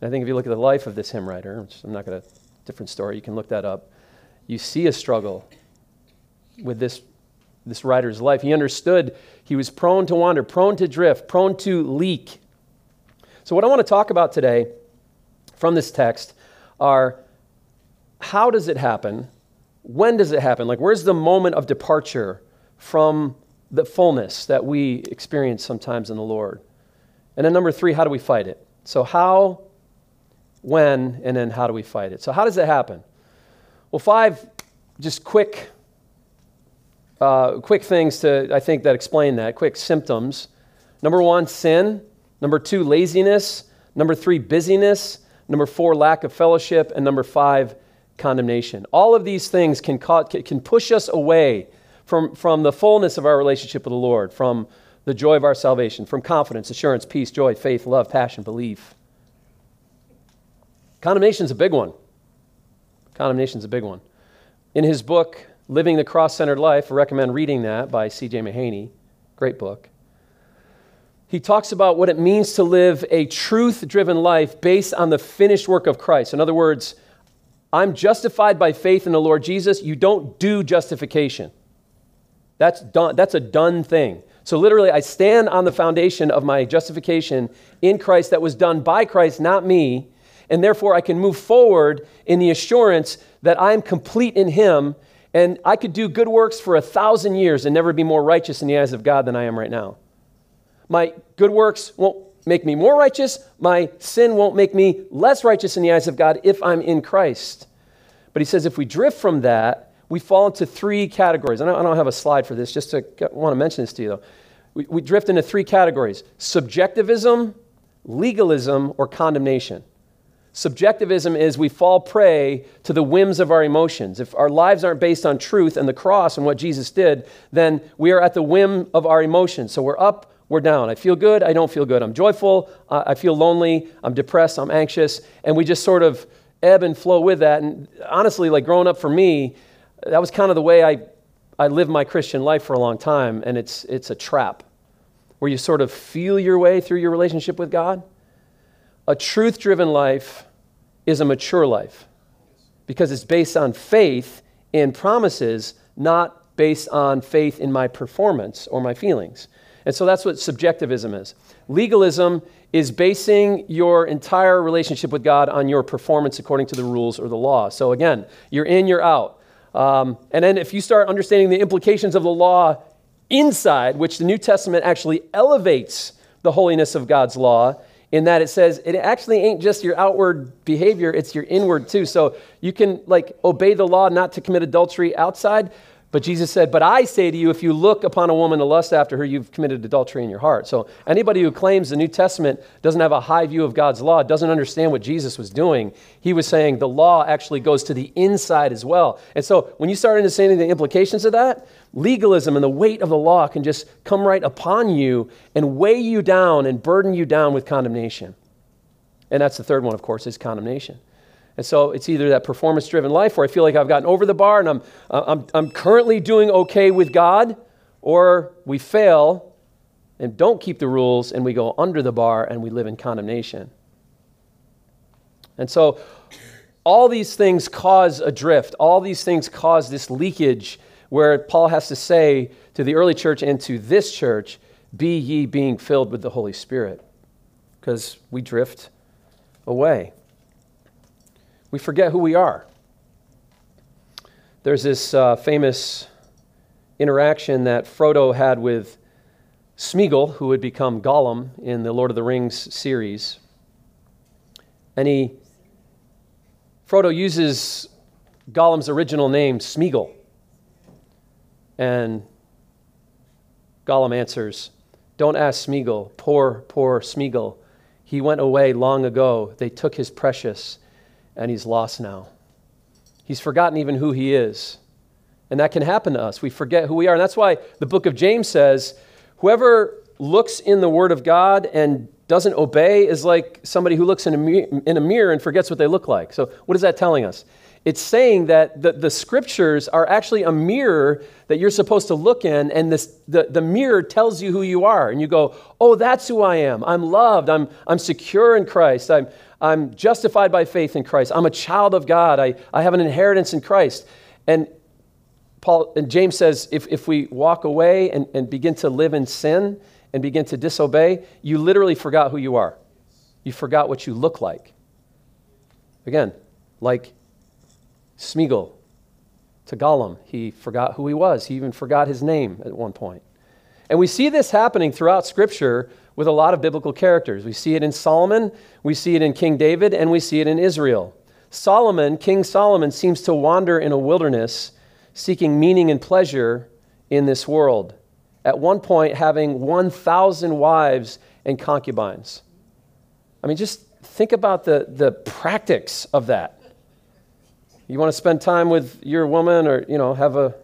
And 0.00 0.06
I 0.06 0.10
think 0.12 0.22
if 0.22 0.28
you 0.28 0.36
look 0.36 0.46
at 0.46 0.50
the 0.50 0.54
life 0.54 0.86
of 0.86 0.94
this 0.94 1.10
hymn 1.10 1.28
writer, 1.28 1.60
which 1.60 1.82
I'm 1.82 1.92
not 1.92 2.06
going 2.06 2.22
to, 2.22 2.28
different 2.66 2.88
story, 2.88 3.16
you 3.16 3.20
can 3.20 3.34
look 3.34 3.48
that 3.48 3.64
up. 3.64 3.90
You 4.46 4.58
see 4.58 4.86
a 4.86 4.92
struggle 4.92 5.44
with 6.62 6.78
this, 6.78 7.02
this 7.66 7.84
writer's 7.84 8.22
life. 8.22 8.42
He 8.42 8.52
understood 8.52 9.16
he 9.42 9.56
was 9.56 9.70
prone 9.70 10.06
to 10.06 10.14
wander, 10.14 10.44
prone 10.44 10.76
to 10.76 10.86
drift, 10.86 11.26
prone 11.26 11.56
to 11.56 11.82
leak. 11.82 12.38
So, 13.42 13.56
what 13.56 13.64
I 13.64 13.66
want 13.66 13.80
to 13.80 13.90
talk 13.90 14.10
about 14.10 14.30
today 14.30 14.68
from 15.56 15.74
this 15.74 15.90
text 15.90 16.34
are 16.78 17.18
how 18.20 18.52
does 18.52 18.68
it 18.68 18.76
happen? 18.76 19.26
When 19.82 20.16
does 20.16 20.32
it 20.32 20.40
happen? 20.40 20.66
Like, 20.66 20.80
where's 20.80 21.04
the 21.04 21.14
moment 21.14 21.54
of 21.56 21.66
departure 21.66 22.42
from 22.76 23.36
the 23.72 23.86
fullness 23.86 24.44
that 24.46 24.64
we 24.64 24.96
experience 25.10 25.64
sometimes 25.64 26.10
in 26.10 26.16
the 26.16 26.22
Lord. 26.22 26.60
And 27.36 27.44
then 27.44 27.54
number 27.54 27.72
three, 27.72 27.94
how 27.94 28.04
do 28.04 28.10
we 28.10 28.18
fight 28.18 28.46
it? 28.46 28.64
So, 28.84 29.02
how, 29.02 29.62
when, 30.60 31.20
and 31.24 31.34
then 31.34 31.50
how 31.50 31.66
do 31.66 31.72
we 31.72 31.82
fight 31.82 32.12
it? 32.12 32.20
So, 32.20 32.32
how 32.32 32.44
does 32.44 32.58
it 32.58 32.66
happen? 32.66 33.02
Well, 33.90 33.98
five 33.98 34.46
just 35.00 35.24
quick, 35.24 35.70
uh, 37.20 37.60
quick 37.60 37.82
things 37.82 38.20
to, 38.20 38.54
I 38.54 38.60
think, 38.60 38.82
that 38.82 38.94
explain 38.94 39.36
that, 39.36 39.54
quick 39.54 39.76
symptoms. 39.76 40.48
Number 41.02 41.22
one, 41.22 41.46
sin. 41.46 42.02
Number 42.42 42.58
two, 42.58 42.84
laziness. 42.84 43.64
Number 43.94 44.14
three, 44.14 44.38
busyness. 44.38 45.20
Number 45.48 45.66
four, 45.66 45.94
lack 45.94 46.24
of 46.24 46.32
fellowship. 46.32 46.92
And 46.94 47.04
number 47.04 47.22
five, 47.22 47.74
condemnation. 48.18 48.86
All 48.92 49.14
of 49.14 49.24
these 49.24 49.48
things 49.48 49.80
can, 49.80 49.98
can 49.98 50.60
push 50.60 50.92
us 50.92 51.08
away 51.08 51.68
from, 52.04 52.34
from 52.34 52.62
the 52.62 52.72
fullness 52.72 53.18
of 53.18 53.26
our 53.26 53.36
relationship 53.36 53.84
with 53.84 53.92
the 53.92 53.96
Lord, 53.96 54.32
from 54.32 54.66
the 55.04 55.14
joy 55.14 55.36
of 55.36 55.44
our 55.44 55.54
salvation, 55.54 56.06
from 56.06 56.22
confidence, 56.22 56.70
assurance, 56.70 57.04
peace, 57.04 57.30
joy, 57.30 57.54
faith, 57.54 57.86
love, 57.86 58.10
passion, 58.10 58.42
belief. 58.42 58.94
Condemnation 61.00 61.44
is 61.44 61.50
a 61.50 61.56
big 61.56 61.72
one. 61.72 61.92
Condemnation 63.14 63.58
is 63.58 63.64
a 63.64 63.68
big 63.68 63.82
one. 63.82 64.00
In 64.74 64.84
his 64.84 65.02
book, 65.02 65.46
Living 65.68 65.96
the 65.96 66.04
Cross 66.04 66.36
Centered 66.36 66.58
Life, 66.58 66.90
I 66.90 66.94
recommend 66.94 67.34
reading 67.34 67.62
that 67.62 67.90
by 67.90 68.08
C.J. 68.08 68.40
Mahaney. 68.40 68.90
Great 69.36 69.58
book. 69.58 69.88
He 71.28 71.40
talks 71.40 71.72
about 71.72 71.96
what 71.96 72.08
it 72.08 72.18
means 72.18 72.52
to 72.54 72.62
live 72.62 73.04
a 73.10 73.24
truth 73.26 73.88
driven 73.88 74.18
life 74.18 74.60
based 74.60 74.92
on 74.92 75.08
the 75.08 75.18
finished 75.18 75.66
work 75.66 75.86
of 75.86 75.98
Christ. 75.98 76.34
In 76.34 76.40
other 76.40 76.52
words, 76.52 76.94
I'm 77.72 77.94
justified 77.94 78.58
by 78.58 78.72
faith 78.72 79.06
in 79.06 79.12
the 79.12 79.20
Lord 79.20 79.42
Jesus. 79.42 79.82
You 79.82 79.96
don't 79.96 80.38
do 80.38 80.62
justification. 80.62 81.50
That's, 82.58 82.80
done, 82.80 83.16
that's 83.16 83.34
a 83.34 83.40
done 83.40 83.82
thing. 83.82 84.22
So, 84.44 84.58
literally, 84.58 84.90
I 84.90 85.00
stand 85.00 85.48
on 85.48 85.64
the 85.64 85.72
foundation 85.72 86.30
of 86.30 86.44
my 86.44 86.64
justification 86.64 87.48
in 87.80 87.98
Christ 87.98 88.30
that 88.30 88.42
was 88.42 88.54
done 88.54 88.82
by 88.82 89.04
Christ, 89.04 89.40
not 89.40 89.64
me. 89.64 90.08
And 90.50 90.62
therefore, 90.62 90.94
I 90.94 91.00
can 91.00 91.18
move 91.18 91.36
forward 91.36 92.06
in 92.26 92.40
the 92.40 92.50
assurance 92.50 93.18
that 93.42 93.60
I 93.60 93.72
am 93.72 93.82
complete 93.82 94.36
in 94.36 94.48
Him. 94.48 94.96
And 95.32 95.58
I 95.64 95.76
could 95.76 95.92
do 95.92 96.08
good 96.08 96.28
works 96.28 96.60
for 96.60 96.76
a 96.76 96.82
thousand 96.82 97.36
years 97.36 97.64
and 97.64 97.72
never 97.72 97.92
be 97.92 98.02
more 98.02 98.22
righteous 98.22 98.60
in 98.60 98.68
the 98.68 98.78
eyes 98.78 98.92
of 98.92 99.02
God 99.02 99.24
than 99.24 99.34
I 99.34 99.44
am 99.44 99.58
right 99.58 99.70
now. 99.70 99.96
My 100.88 101.14
good 101.36 101.50
works 101.50 101.92
won't 101.96 102.26
make 102.46 102.64
me 102.64 102.74
more 102.74 102.96
righteous. 102.96 103.38
My 103.58 103.90
sin 103.98 104.34
won't 104.34 104.56
make 104.56 104.74
me 104.74 105.04
less 105.10 105.44
righteous 105.44 105.76
in 105.76 105.82
the 105.82 105.92
eyes 105.92 106.08
of 106.08 106.16
God 106.16 106.40
if 106.42 106.62
I'm 106.62 106.80
in 106.80 107.02
Christ. 107.02 107.66
But 108.32 108.40
he 108.40 108.46
says 108.46 108.66
if 108.66 108.78
we 108.78 108.84
drift 108.84 109.20
from 109.20 109.42
that, 109.42 109.92
we 110.08 110.18
fall 110.18 110.46
into 110.46 110.66
three 110.66 111.08
categories. 111.08 111.60
I 111.60 111.66
don't, 111.66 111.78
I 111.78 111.82
don't 111.82 111.96
have 111.96 112.06
a 112.06 112.12
slide 112.12 112.46
for 112.46 112.54
this, 112.54 112.72
just 112.72 112.90
to 112.90 113.04
want 113.32 113.52
to 113.52 113.56
mention 113.56 113.82
this 113.82 113.92
to 113.94 114.02
you 114.02 114.08
though. 114.10 114.22
We, 114.74 114.86
we 114.88 115.00
drift 115.02 115.28
into 115.28 115.42
three 115.42 115.64
categories 115.64 116.24
subjectivism, 116.38 117.54
legalism, 118.04 118.92
or 118.98 119.06
condemnation. 119.06 119.84
Subjectivism 120.54 121.34
is 121.34 121.56
we 121.56 121.70
fall 121.70 121.98
prey 121.98 122.66
to 122.82 122.92
the 122.92 123.02
whims 123.02 123.40
of 123.40 123.50
our 123.50 123.64
emotions. 123.64 124.20
If 124.20 124.34
our 124.34 124.50
lives 124.50 124.84
aren't 124.84 125.00
based 125.00 125.24
on 125.24 125.38
truth 125.38 125.78
and 125.78 125.88
the 125.88 125.94
cross 125.94 126.36
and 126.36 126.44
what 126.44 126.58
Jesus 126.58 126.90
did, 126.90 127.26
then 127.52 127.80
we 127.96 128.10
are 128.10 128.20
at 128.20 128.34
the 128.34 128.42
whim 128.42 128.88
of 128.92 129.06
our 129.06 129.22
emotions. 129.22 129.72
So 129.72 129.82
we're 129.82 129.98
up, 129.98 130.31
we're 130.52 130.60
down. 130.60 130.90
I 130.90 130.94
feel 130.94 131.16
good, 131.16 131.42
I 131.42 131.54
don't 131.54 131.70
feel 131.70 131.86
good. 131.86 132.02
I'm 132.02 132.12
joyful, 132.12 132.68
I 132.90 133.14
feel 133.14 133.34
lonely, 133.34 133.88
I'm 134.04 134.12
depressed, 134.12 134.58
I'm 134.58 134.70
anxious, 134.70 135.22
and 135.44 135.56
we 135.56 135.64
just 135.64 135.82
sort 135.82 136.02
of 136.02 136.26
ebb 136.62 136.82
and 136.82 136.96
flow 136.96 137.22
with 137.22 137.38
that. 137.38 137.62
And 137.62 137.88
honestly, 138.06 138.50
like 138.50 138.66
growing 138.66 138.86
up 138.86 138.98
for 138.98 139.08
me, 139.08 139.56
that 140.06 140.20
was 140.20 140.30
kind 140.30 140.50
of 140.50 140.54
the 140.54 140.62
way 140.62 140.84
I, 140.84 140.98
I 141.58 141.68
lived 141.68 141.90
my 141.90 142.04
Christian 142.04 142.42
life 142.42 142.64
for 142.64 142.74
a 142.74 142.78
long 142.78 142.98
time, 142.98 143.42
and 143.46 143.56
it's, 143.56 143.84
it's 143.84 144.10
a 144.10 144.14
trap 144.14 144.62
where 145.38 145.50
you 145.50 145.56
sort 145.56 145.80
of 145.80 145.90
feel 145.90 146.38
your 146.38 146.58
way 146.58 146.82
through 146.82 146.98
your 146.98 147.10
relationship 147.10 147.58
with 147.58 147.70
God. 147.70 148.02
A 149.08 149.16
truth 149.16 149.58
driven 149.58 149.88
life 149.88 150.44
is 151.06 151.22
a 151.22 151.24
mature 151.24 151.66
life 151.66 152.06
because 152.86 153.10
it's 153.10 153.24
based 153.24 153.56
on 153.56 153.72
faith 153.72 154.42
in 154.74 154.92
promises, 154.92 155.74
not 155.96 156.56
based 156.56 156.90
on 156.90 157.22
faith 157.22 157.58
in 157.58 157.72
my 157.72 157.88
performance 157.88 158.66
or 158.66 158.82
my 158.82 158.92
feelings. 158.92 159.48
And 159.84 159.94
so 159.94 160.06
that's 160.06 160.24
what 160.24 160.38
subjectivism 160.38 161.14
is. 161.14 161.34
Legalism 161.68 162.42
is 162.72 162.90
basing 162.90 163.64
your 163.68 164.06
entire 164.06 164.62
relationship 164.62 165.10
with 165.10 165.22
God 165.24 165.48
on 165.48 165.68
your 165.68 165.82
performance 165.82 166.38
according 166.38 166.66
to 166.68 166.76
the 166.76 166.84
rules 166.84 167.18
or 167.18 167.28
the 167.28 167.36
law. 167.36 167.68
So 167.68 167.92
again, 167.92 168.26
you're 168.50 168.64
in, 168.64 168.86
you're 168.86 169.02
out. 169.02 169.40
Um, 169.74 170.18
and 170.30 170.44
then 170.44 170.58
if 170.58 170.72
you 170.72 170.80
start 170.80 171.08
understanding 171.08 171.50
the 171.50 171.60
implications 171.60 172.14
of 172.14 172.22
the 172.22 172.30
law 172.30 172.82
inside, 173.30 173.96
which 173.96 174.18
the 174.18 174.24
New 174.24 174.38
Testament 174.38 174.84
actually 174.84 175.22
elevates 175.32 176.12
the 176.42 176.52
holiness 176.52 176.94
of 176.94 177.06
God's 177.06 177.36
law, 177.36 177.80
in 178.12 178.24
that 178.24 178.42
it 178.42 178.48
says 178.48 178.80
it 178.84 178.94
actually 178.94 179.38
ain't 179.38 179.60
just 179.62 179.82
your 179.82 179.98
outward 179.98 180.64
behavior, 180.66 181.10
it's 181.10 181.34
your 181.34 181.44
inward 181.44 181.88
too. 181.88 182.04
So 182.04 182.36
you 182.60 182.72
can 182.72 183.00
like 183.06 183.36
obey 183.42 183.72
the 183.72 183.86
law 183.86 184.08
not 184.10 184.32
to 184.32 184.42
commit 184.42 184.62
adultery 184.62 185.16
outside, 185.16 185.72
but 186.12 186.22
Jesus 186.22 186.50
said, 186.50 186.70
But 186.70 186.82
I 186.82 187.04
say 187.04 187.30
to 187.30 187.36
you, 187.36 187.48
if 187.48 187.62
you 187.62 187.72
look 187.72 188.04
upon 188.04 188.28
a 188.28 188.34
woman 188.34 188.58
to 188.58 188.66
lust 188.66 188.92
after 188.92 189.16
her, 189.16 189.24
you've 189.24 189.50
committed 189.50 189.82
adultery 189.82 190.22
in 190.22 190.28
your 190.28 190.40
heart. 190.40 190.68
So 190.68 190.86
anybody 191.06 191.40
who 191.40 191.50
claims 191.50 191.88
the 191.88 191.96
New 191.96 192.06
Testament 192.06 192.60
doesn't 192.82 193.00
have 193.00 193.12
a 193.12 193.20
high 193.20 193.46
view 193.46 193.64
of 193.64 193.72
God's 193.72 194.02
law 194.02 194.22
doesn't 194.22 194.50
understand 194.50 194.92
what 194.92 195.00
Jesus 195.00 195.38
was 195.38 195.48
doing. 195.48 195.90
He 196.20 196.34
was 196.34 196.46
saying 196.46 196.78
the 196.78 196.86
law 196.86 197.24
actually 197.24 197.60
goes 197.60 197.82
to 197.84 197.94
the 197.94 198.12
inside 198.14 198.72
as 198.72 198.84
well. 198.84 199.18
And 199.34 199.42
so 199.42 199.72
when 199.78 199.88
you 199.88 199.96
start 199.96 200.18
understanding 200.18 200.58
the 200.58 200.68
implications 200.68 201.24
of 201.24 201.32
that, 201.32 201.66
legalism 201.94 202.56
and 202.56 202.62
the 202.62 202.68
weight 202.68 203.00
of 203.00 203.08
the 203.08 203.16
law 203.16 203.48
can 203.48 203.62
just 203.62 203.86
come 204.04 204.20
right 204.20 204.44
upon 204.44 204.90
you 204.90 205.30
and 205.54 205.78
weigh 205.78 205.98
you 205.98 206.20
down 206.20 206.66
and 206.66 206.82
burden 206.82 207.14
you 207.14 207.24
down 207.24 207.54
with 207.54 207.64
condemnation. 207.64 208.34
And 209.30 209.40
that's 209.40 209.56
the 209.56 209.64
third 209.64 209.82
one, 209.82 209.94
of 209.94 210.02
course, 210.02 210.26
is 210.26 210.36
condemnation. 210.36 210.98
And 211.56 211.66
so 211.66 211.90
it's 211.90 212.08
either 212.08 212.30
that 212.30 212.44
performance 212.44 212.88
driven 212.88 213.10
life 213.10 213.36
where 213.36 213.44
I 213.44 213.48
feel 213.48 213.62
like 213.62 213.76
I've 213.76 213.88
gotten 213.88 214.06
over 214.06 214.24
the 214.24 214.34
bar 214.34 214.60
and 214.60 214.68
I'm, 214.68 214.82
uh, 215.10 215.24
I'm, 215.26 215.46
I'm 215.52 215.70
currently 215.70 216.20
doing 216.20 216.50
okay 216.50 216.90
with 216.90 217.12
God, 217.12 217.56
or 218.00 218.54
we 218.64 218.78
fail 218.78 219.54
and 220.18 220.36
don't 220.36 220.60
keep 220.60 220.78
the 220.78 220.88
rules 220.88 221.32
and 221.32 221.44
we 221.44 221.52
go 221.52 221.74
under 221.76 222.02
the 222.02 222.12
bar 222.12 222.44
and 222.44 222.62
we 222.62 222.70
live 222.70 222.86
in 222.86 222.96
condemnation. 222.96 223.70
And 225.58 225.70
so 225.70 226.00
all 226.84 227.08
these 227.08 227.36
things 227.36 227.68
cause 227.68 228.20
a 228.20 228.32
drift, 228.32 228.74
all 228.78 229.00
these 229.00 229.22
things 229.22 229.48
cause 229.48 229.90
this 229.90 230.10
leakage 230.10 230.80
where 231.10 231.38
Paul 231.38 231.68
has 231.68 231.88
to 231.88 231.96
say 231.96 232.50
to 232.74 232.82
the 232.82 232.94
early 232.94 233.14
church 233.14 233.42
and 233.42 233.60
to 233.62 233.78
this 233.78 234.14
church, 234.14 234.58
Be 234.96 235.18
ye 235.18 235.44
being 235.44 235.76
filled 235.76 236.10
with 236.10 236.22
the 236.22 236.30
Holy 236.30 236.54
Spirit, 236.54 237.04
because 237.78 238.16
we 238.30 238.40
drift 238.40 238.88
away 239.66 240.12
we 241.72 241.78
forget 241.78 242.12
who 242.12 242.18
we 242.18 242.34
are. 242.34 242.66
There's 244.62 244.82
this 244.84 245.14
uh, 245.14 245.34
famous 245.36 246.06
interaction 246.98 247.64
that 247.64 247.86
Frodo 247.86 248.32
had 248.32 248.60
with 248.60 248.98
Smeagol, 249.76 250.34
who 250.34 250.48
would 250.48 250.60
become 250.60 251.00
Gollum 251.00 251.58
in 251.60 251.82
the 251.82 251.92
Lord 251.92 252.10
of 252.10 252.14
the 252.14 252.22
Rings 252.22 252.72
series. 252.72 253.40
And 254.96 255.08
he, 255.08 255.32
Frodo 256.86 257.12
uses 257.12 257.88
Gollum's 258.52 258.90
original 258.90 259.30
name, 259.30 259.58
Smeagol. 259.58 260.12
And 261.78 262.22
Gollum 263.86 264.14
answers, 264.14 264.70
Don't 265.16 265.36
ask 265.36 265.66
Smeagol, 265.66 266.14
poor, 266.18 266.64
poor 266.68 267.00
Smeagol. 267.00 267.56
He 268.04 268.20
went 268.20 268.42
away 268.42 268.74
long 268.74 269.06
ago. 269.06 269.54
They 269.56 269.70
took 269.70 269.94
his 269.94 270.10
precious 270.10 270.78
and 271.36 271.50
he's 271.50 271.66
lost 271.66 272.00
now. 272.00 272.28
He's 273.24 273.40
forgotten 273.40 273.78
even 273.78 273.96
who 273.96 274.12
he 274.12 274.34
is. 274.34 274.78
And 275.50 275.60
that 275.60 275.72
can 275.72 275.82
happen 275.82 276.14
to 276.14 276.20
us. 276.20 276.42
We 276.42 276.50
forget 276.50 276.86
who 276.86 276.94
we 276.94 277.06
are. 277.08 277.14
And 277.14 277.20
that's 277.20 277.36
why 277.36 277.58
the 277.78 277.86
book 277.86 278.06
of 278.06 278.14
James 278.14 278.48
says 278.48 278.94
whoever 279.38 280.02
looks 280.18 280.60
in 280.60 280.80
the 280.80 280.88
Word 280.88 281.12
of 281.12 281.24
God 281.24 281.66
and 281.66 282.08
doesn't 282.28 282.54
obey 282.54 283.06
is 283.06 283.24
like 283.24 283.60
somebody 283.62 283.96
who 283.96 284.04
looks 284.04 284.26
in 284.26 284.34
a, 284.34 284.88
in 284.88 284.96
a 284.96 285.00
mirror 285.00 285.32
and 285.32 285.42
forgets 285.42 285.68
what 285.68 285.78
they 285.78 285.86
look 285.86 286.08
like. 286.08 286.32
So, 286.32 286.46
what 286.64 286.74
is 286.74 286.80
that 286.80 286.96
telling 286.96 287.24
us? 287.24 287.44
It's 287.84 288.00
saying 288.00 288.46
that 288.46 288.80
the, 288.80 288.92
the 288.92 289.10
scriptures 289.10 289.88
are 289.88 290.08
actually 290.08 290.44
a 290.44 290.52
mirror 290.52 291.24
that 291.48 291.58
you're 291.58 291.70
supposed 291.70 292.06
to 292.08 292.14
look 292.14 292.44
in, 292.44 292.70
and 292.70 292.92
this, 292.92 293.18
the, 293.26 293.48
the 293.50 293.60
mirror 293.60 294.02
tells 294.02 294.40
you 294.40 294.52
who 294.52 294.62
you 294.62 294.84
are. 294.84 295.10
And 295.10 295.20
you 295.20 295.26
go, 295.26 295.56
Oh, 295.80 295.96
that's 295.96 296.28
who 296.28 296.42
I 296.42 296.56
am. 296.56 296.84
I'm 296.84 297.02
loved. 297.02 297.48
I'm, 297.48 297.68
I'm 297.86 297.98
secure 297.98 298.56
in 298.56 298.66
Christ. 298.66 299.10
I'm, 299.10 299.26
I'm 299.60 299.94
justified 299.94 300.52
by 300.52 300.64
faith 300.64 300.94
in 300.94 301.02
Christ. 301.02 301.32
I'm 301.34 301.46
a 301.46 301.50
child 301.50 301.94
of 301.94 302.06
God. 302.06 302.38
I, 302.38 302.54
I 302.72 302.82
have 302.82 302.94
an 302.94 303.00
inheritance 303.00 303.52
in 303.52 303.60
Christ. 303.60 304.06
And 304.46 304.68
Paul 305.60 305.92
and 305.96 306.10
James 306.10 306.36
says 306.36 306.68
if, 306.72 306.86
if 306.88 307.08
we 307.08 307.26
walk 307.26 307.64
away 307.64 308.10
and, 308.10 308.26
and 308.34 308.48
begin 308.48 308.74
to 308.76 308.90
live 308.90 309.14
in 309.14 309.26
sin 309.26 309.80
and 310.12 310.22
begin 310.22 310.44
to 310.46 310.56
disobey, 310.56 311.24
you 311.42 311.58
literally 311.58 311.94
forgot 311.94 312.30
who 312.30 312.36
you 312.36 312.56
are. 312.56 312.76
You 313.44 313.52
forgot 313.52 313.88
what 313.88 314.06
you 314.06 314.14
look 314.14 314.40
like. 314.40 314.72
Again, 316.06 316.32
like 316.80 317.12
Smeagol 318.22 318.72
to 319.66 319.76
Gollum, 319.76 320.18
he 320.24 320.50
forgot 320.50 320.94
who 320.94 321.06
he 321.08 321.14
was. 321.14 321.46
He 321.46 321.54
even 321.54 321.72
forgot 321.72 322.08
his 322.08 322.22
name 322.22 322.62
at 322.64 322.72
one 322.72 322.92
point. 322.92 323.22
And 323.90 323.98
we 323.98 324.06
see 324.06 324.28
this 324.28 324.50
happening 324.50 324.92
throughout 324.92 325.26
Scripture 325.26 325.90
with 326.14 326.26
a 326.26 326.32
lot 326.32 326.54
of 326.54 326.60
biblical 326.60 326.92
characters. 326.92 327.44
We 327.44 327.52
see 327.52 327.74
it 327.74 327.82
in 327.82 327.92
Solomon, 327.92 328.52
we 328.82 328.94
see 328.94 329.16
it 329.16 329.22
in 329.22 329.32
King 329.32 329.56
David, 329.56 329.92
and 329.92 330.10
we 330.10 330.20
see 330.20 330.40
it 330.40 330.46
in 330.46 330.58
Israel. 330.58 331.16
Solomon, 331.50 332.16
King 332.16 332.44
Solomon, 332.44 332.90
seems 332.90 333.22
to 333.22 333.34
wander 333.34 333.78
in 333.78 333.92
a 333.92 333.98
wilderness 333.98 334.72
seeking 335.14 335.60
meaning 335.60 335.90
and 335.90 336.00
pleasure 336.00 336.68
in 337.10 337.26
this 337.26 337.46
world. 337.46 337.94
At 338.44 338.58
one 338.58 338.80
point, 338.80 339.14
having 339.14 339.60
1,000 339.60 340.58
wives 340.58 341.18
and 341.44 341.58
concubines. 341.58 342.42
I 343.42 343.46
mean, 343.46 343.56
just 343.56 343.86
think 344.02 344.32
about 344.32 344.64
the, 344.64 344.86
the 344.88 345.12
practice 345.12 346.06
of 346.12 346.26
that. 346.26 346.61
You 347.88 347.98
want 347.98 348.08
to 348.08 348.16
spend 348.16 348.40
time 348.40 348.70
with 348.70 349.04
your 349.04 349.26
woman 349.26 349.66
or, 349.66 349.84
you 349.88 349.98
know, 349.98 350.14
have 350.14 350.36
a. 350.36 350.54